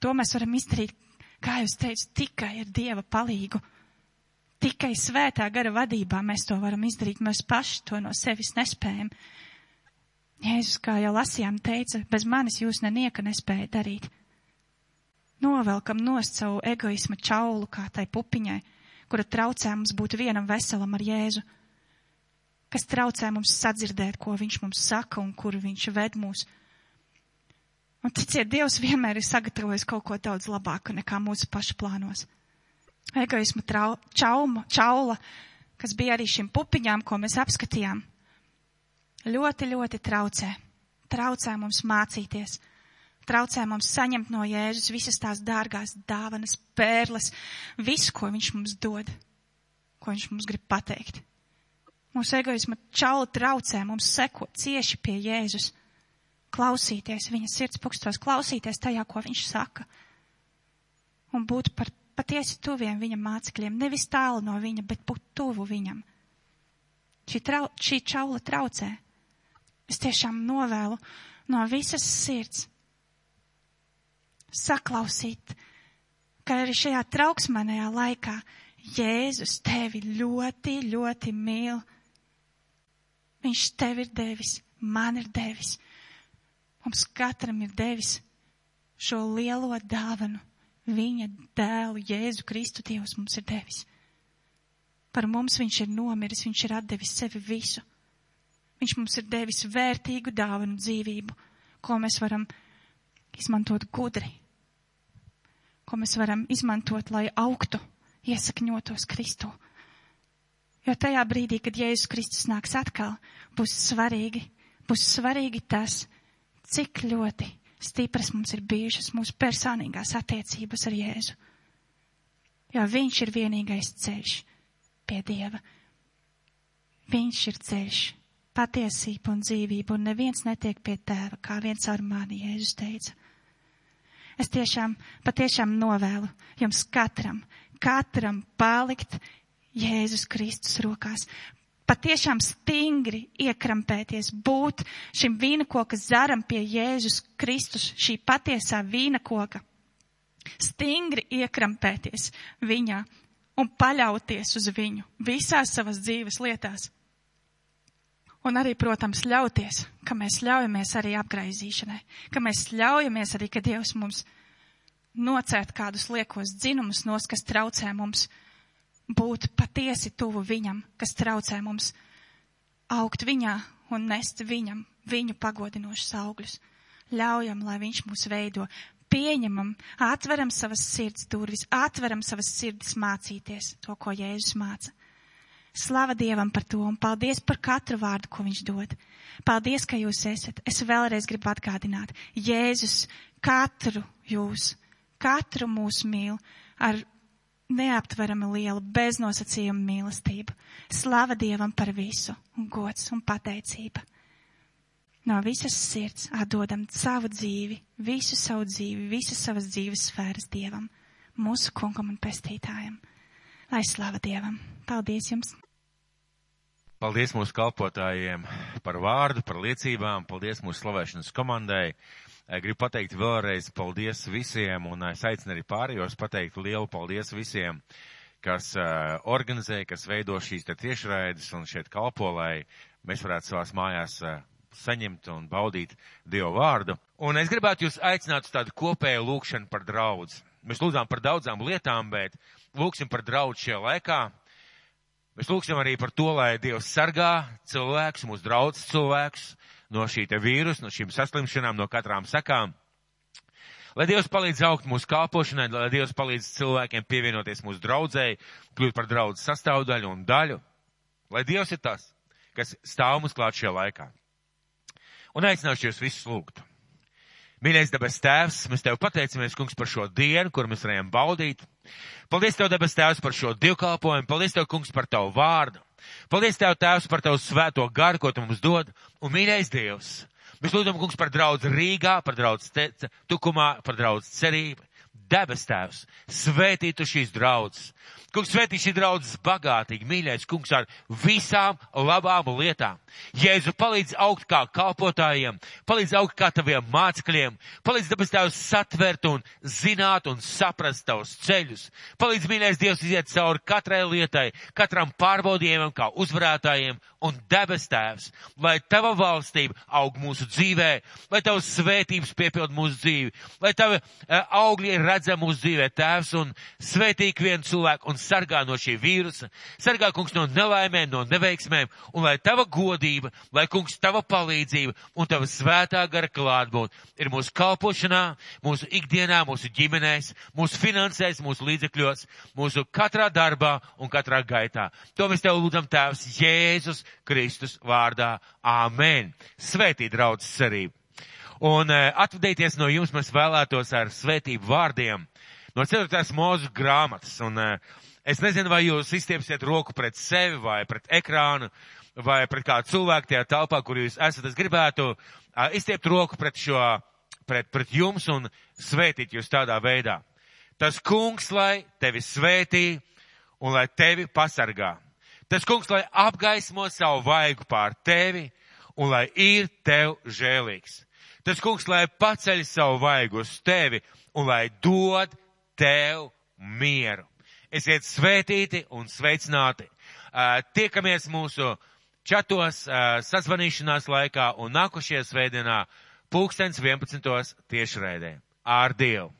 [0.00, 0.92] To mēs varam izdarīt,
[1.44, 3.60] kā jūs teicu, tikai ar Dieva palīgu.
[4.60, 9.08] Tikai svētā gara vadībā mēs to varam izdarīt, mēs paši to no sevis nespējam.
[10.44, 14.08] Jēzus, kā jau lasījām, teica, bez manis jūs nenieka nespēja darīt.
[15.40, 18.58] Novelkam nost savu egoisma čaulu kā tai pupiņai,
[19.08, 21.44] kura traucē mums būt vienam veselam ar Jēzu,
[22.68, 26.44] kas traucē mums sadzirdēt, ko viņš mums saka un kur viņš ved mūs.
[28.04, 32.26] Un ticiet, Dievs vienmēr ir sagatavojis kaut ko daudz labāku nekā mūsu pašu plānos
[33.14, 35.16] egoisma trau, čauma, čaula,
[35.80, 38.02] kas bija arī šim pupiņām, ko mēs apskatījām,
[39.26, 40.50] ļoti, ļoti traucē.
[41.10, 42.60] Traucē mums mācīties,
[43.26, 47.32] traucē mums saņemt no Jēzus visas tās dārgās dāvanas, pērles,
[47.82, 49.10] visu, ko viņš mums dod,
[49.98, 51.18] ko viņš mums grib pateikt.
[52.14, 55.70] Mūsu egoisma čaula traucē mums sekot cieši pie Jēzus,
[56.54, 59.86] klausīties viņa sirds pukstos, klausīties tajā, ko viņš saka,
[61.34, 61.90] un būt par
[62.20, 66.02] patiesi tuviem viņa mācekļiem, nevis tālu no viņa, bet būt tuvu viņam.
[67.30, 68.90] Šī, trau, šī čaula traucē.
[69.90, 70.98] Es tiešām novēlu
[71.50, 72.66] no visas sirds
[74.54, 75.54] saklausīt,
[76.44, 78.34] ka arī šajā trauksmanajā laikā
[78.96, 81.80] Jēzus tevi ļoti, ļoti mīl.
[83.44, 85.76] Viņš tev ir devis, man ir devis.
[86.84, 88.18] Mums katram ir devis
[89.00, 90.40] šo lielo dāvanu.
[90.90, 91.28] Viņa
[91.58, 93.84] dēlu Jēzu Kristu Dievs mums ir devis.
[95.14, 97.82] Par mums viņš ir nomiris, viņš ir atdevis sevi visu.
[98.80, 101.36] Viņš mums ir devis vērtīgu dāvanu dzīvību,
[101.84, 102.46] ko mēs varam
[103.36, 104.30] izmantot gudri,
[105.84, 107.80] ko mēs varam izmantot, lai augtu,
[108.30, 109.50] iesakņotos Kristu.
[110.86, 113.18] Jo tajā brīdī, kad Jēzus Kristus nāks atkal,
[113.58, 114.46] būs svarīgi,
[114.88, 116.06] būs svarīgi tas,
[116.70, 121.36] cik ļoti stipras mums ir bijušas mūsu personīgās attiecības ar Jēzu.
[122.76, 124.34] Jo viņš ir vienīgais ceļš
[125.08, 125.58] pie Dieva.
[127.10, 128.00] Viņš ir ceļš,
[128.54, 133.16] patiesība un dzīvība, un neviens netiek pie tēva, kā viens ar mani Jēzus teica.
[134.40, 134.94] Es tiešām,
[135.26, 136.28] patiešām novēlu
[136.60, 137.42] jums katram,
[137.82, 139.18] katram palikt
[139.76, 141.26] Jēzus Kristus rokās,
[141.90, 144.84] patiešām stingri iekrampēties, būt
[145.16, 149.62] šim vīnakoka zaram pie Jēzus Kristus, šī patiesā vīnakoka,
[150.60, 152.30] stingri iekrampēties
[152.62, 153.02] viņā
[153.60, 156.88] un paļauties uz viņu visās savas dzīves lietās.
[158.46, 161.98] Un arī, protams, ļauties, ka mēs ļaujamies arī apgraizīšanai,
[162.32, 164.22] ka mēs ļaujamies arī, ka Dievs mums
[165.12, 168.28] nocērt kādus liekos dzinumus nos, kas traucē mums
[169.16, 171.92] būt patiesi tuvu viņam, kas traucē mums
[172.90, 173.56] augt viņā
[173.94, 176.58] un nest viņam, viņu pagodinošus augļus.
[177.10, 178.66] Ļaujam, lai viņš mūs veido,
[179.10, 179.74] pieņemam,
[180.06, 184.94] atveram savas sirds durvis, atveram savas sirdis mācīties to, ko Jēzus māca.
[185.74, 188.94] Slava Dievam par to un paldies par katru vārdu, ko viņš dod.
[189.46, 190.62] Paldies, ka jūs esat.
[190.66, 192.10] Es vēlreiz gribu atgādināt.
[192.34, 193.04] Jēzus
[193.42, 194.74] katru jūs,
[195.22, 196.38] katru mūs mīl
[196.78, 196.98] ar
[197.70, 200.54] neaptverami liela beznosacījuma mīlestība.
[200.92, 204.02] Slava Dievam par visu, un gods un pateicība.
[205.28, 210.88] No visas sirds atdodam savu dzīvi, visu savu dzīvi, visas savas dzīves sfēras Dievam,
[211.38, 212.96] mūsu kungam un pestītājam.
[213.70, 214.56] Lai slava Dievam!
[214.88, 215.52] Paldies jums!
[217.00, 218.42] Paldies mūsu kalpotājiem
[218.84, 221.94] par vārdu, par liecībām, paldies mūsu slavēšanas komandai.
[222.50, 227.78] Gribu pateikt vēlreiz paldies visiem, un es aicinu arī pārējos pateikt lielu paldies visiem,
[228.42, 232.64] kas uh, organizē, kas veido šīs te tiešraides un šeit kalpo, lai
[233.06, 234.40] mēs varētu savās mājās uh,
[234.82, 235.94] saņemt un baudīt
[236.26, 236.98] Dievu vārdu.
[237.22, 240.40] Un es gribētu jūs aicināt uz tādu kopēju lūkšanu par draudz.
[240.66, 242.34] Mēs lūdzām par daudzām lietām, bet
[242.74, 244.20] lūksim par draudz šajā laikā.
[245.38, 249.52] Mēs lūksim arī par to, lai Dievs sargā cilvēkus, mūsu draudzes cilvēkus,
[249.94, 252.74] no šī te vīrusa, no šīm saslimšanām, no katrām sakām.
[253.98, 258.38] Lai Dievs palīdz augt mūsu kalpošanai, lai Dievs palīdz cilvēkiem pievienoties mūsu draudzēji,
[258.78, 260.60] kļūt par draudz sastāvdaļu un daļu.
[261.34, 262.06] Lai Dievs ir tas,
[262.54, 264.10] kas stāv mums klāt šajā laikā.
[265.34, 266.62] Un aicināšu jūs visus lūgt.
[267.60, 271.66] Mīļais debes tēvs, mēs tev pateicamies, kungs, par šo dienu, kur mēs varējām baudīt.
[272.32, 274.24] Paldies tev, debes tēvs, par šo divkalpojumu.
[274.30, 275.82] Paldies tev, kungs, par tavu vārdu.
[276.32, 278.90] Paldies Tev, Tēvs, par Tavu svēto garu, ko Tu mums dod,
[279.20, 280.12] un mīļais Dievs.
[280.60, 282.70] Mēs lūdzam, kungs, par draudz Rīgā, par draudz
[283.30, 284.84] Tukumā, par draudz cerību.
[285.30, 287.92] Debes Tēvs, svētītu šīs draudzes,
[288.30, 290.84] Kungs svētī šī draudzes bagātīgi, mīļais kungs ar
[291.24, 293.00] visām labām lietām.
[293.34, 295.58] Jēzu palīdz augt kā kalpotājiem,
[295.88, 301.88] palīdz augt kā taviem mācekļiem, palīdz dabas tavs satvert un zināt un saprast tavus ceļus.
[302.22, 308.30] Palīdz mīļais Dievs iziet cauri katrai lietai, katram pārbaudījumam kā uzvarētājiem un debes tēvs,
[308.62, 310.90] lai tava valstība aug mūsu dzīvē,
[311.32, 316.32] lai tavas svētības piepild mūsu dzīvi, lai tavi uh, augļi ir redzami mūsu dzīvē, tēvs,
[316.40, 319.50] un svētīgi vienu cilvēku un sargā no šī vīrusa,
[319.80, 325.30] sargā, kungs, no nelaimēm, no neveiksmēm, un lai tava godība, lai, kungs, tava palīdzība un
[325.30, 328.22] tava svētā gara klātbūt ir mūsu kalpošanā,
[328.64, 332.26] mūsu ikdienā, mūsu ģimenēs, mūsu finansēs, mūsu līdzekļos,
[332.58, 334.88] mūsu katrā darbā un katrā gaitā.
[335.16, 338.38] To mēs tev lūdzam, Tēvs, Jēzus Kristus vārdā.
[338.60, 339.34] Āmen.
[339.60, 340.94] Svētī, draudz, cerību.
[341.60, 345.26] Un uh, atvadīties no jums mēs vēlētos ar svētību vārdiem
[345.76, 346.22] no 4.
[346.36, 347.34] mūzu grāmatas.
[347.44, 351.70] Un, uh, Es nezinu, vai jūs izstiepsiet roku pret sevi vai pret ekrānu,
[352.20, 355.14] vai pret kādu cilvēku tajā telpā, kur jūs esat, es gribētu
[355.76, 356.80] izstiept roku pret šo,
[357.48, 358.48] pret, pret jums un
[358.80, 360.20] svētīt jūs tādā veidā.
[360.80, 363.00] Tas kungs, lai tevi svētī
[363.60, 364.94] un lai tevi pasargā.
[365.50, 368.46] Tas kungs, lai apgaismo savu vaigu pār tevi
[368.96, 371.02] un lai ir tev žēlīgs.
[371.44, 374.02] Tas kungs, lai paceļ savu vaigu uz tevi
[374.36, 375.32] un lai dod
[375.76, 377.29] tev mieru.
[377.70, 379.86] Esiet svētīti un sveicināti.
[380.74, 381.76] Tiekamies mūsu
[382.26, 382.82] čatos
[383.30, 385.84] sazvanīšanās laikā un nākošajā svētdienā
[386.30, 387.54] pulkstens 11.
[387.70, 388.36] tiešraidē.
[388.66, 389.30] Ar Dievu!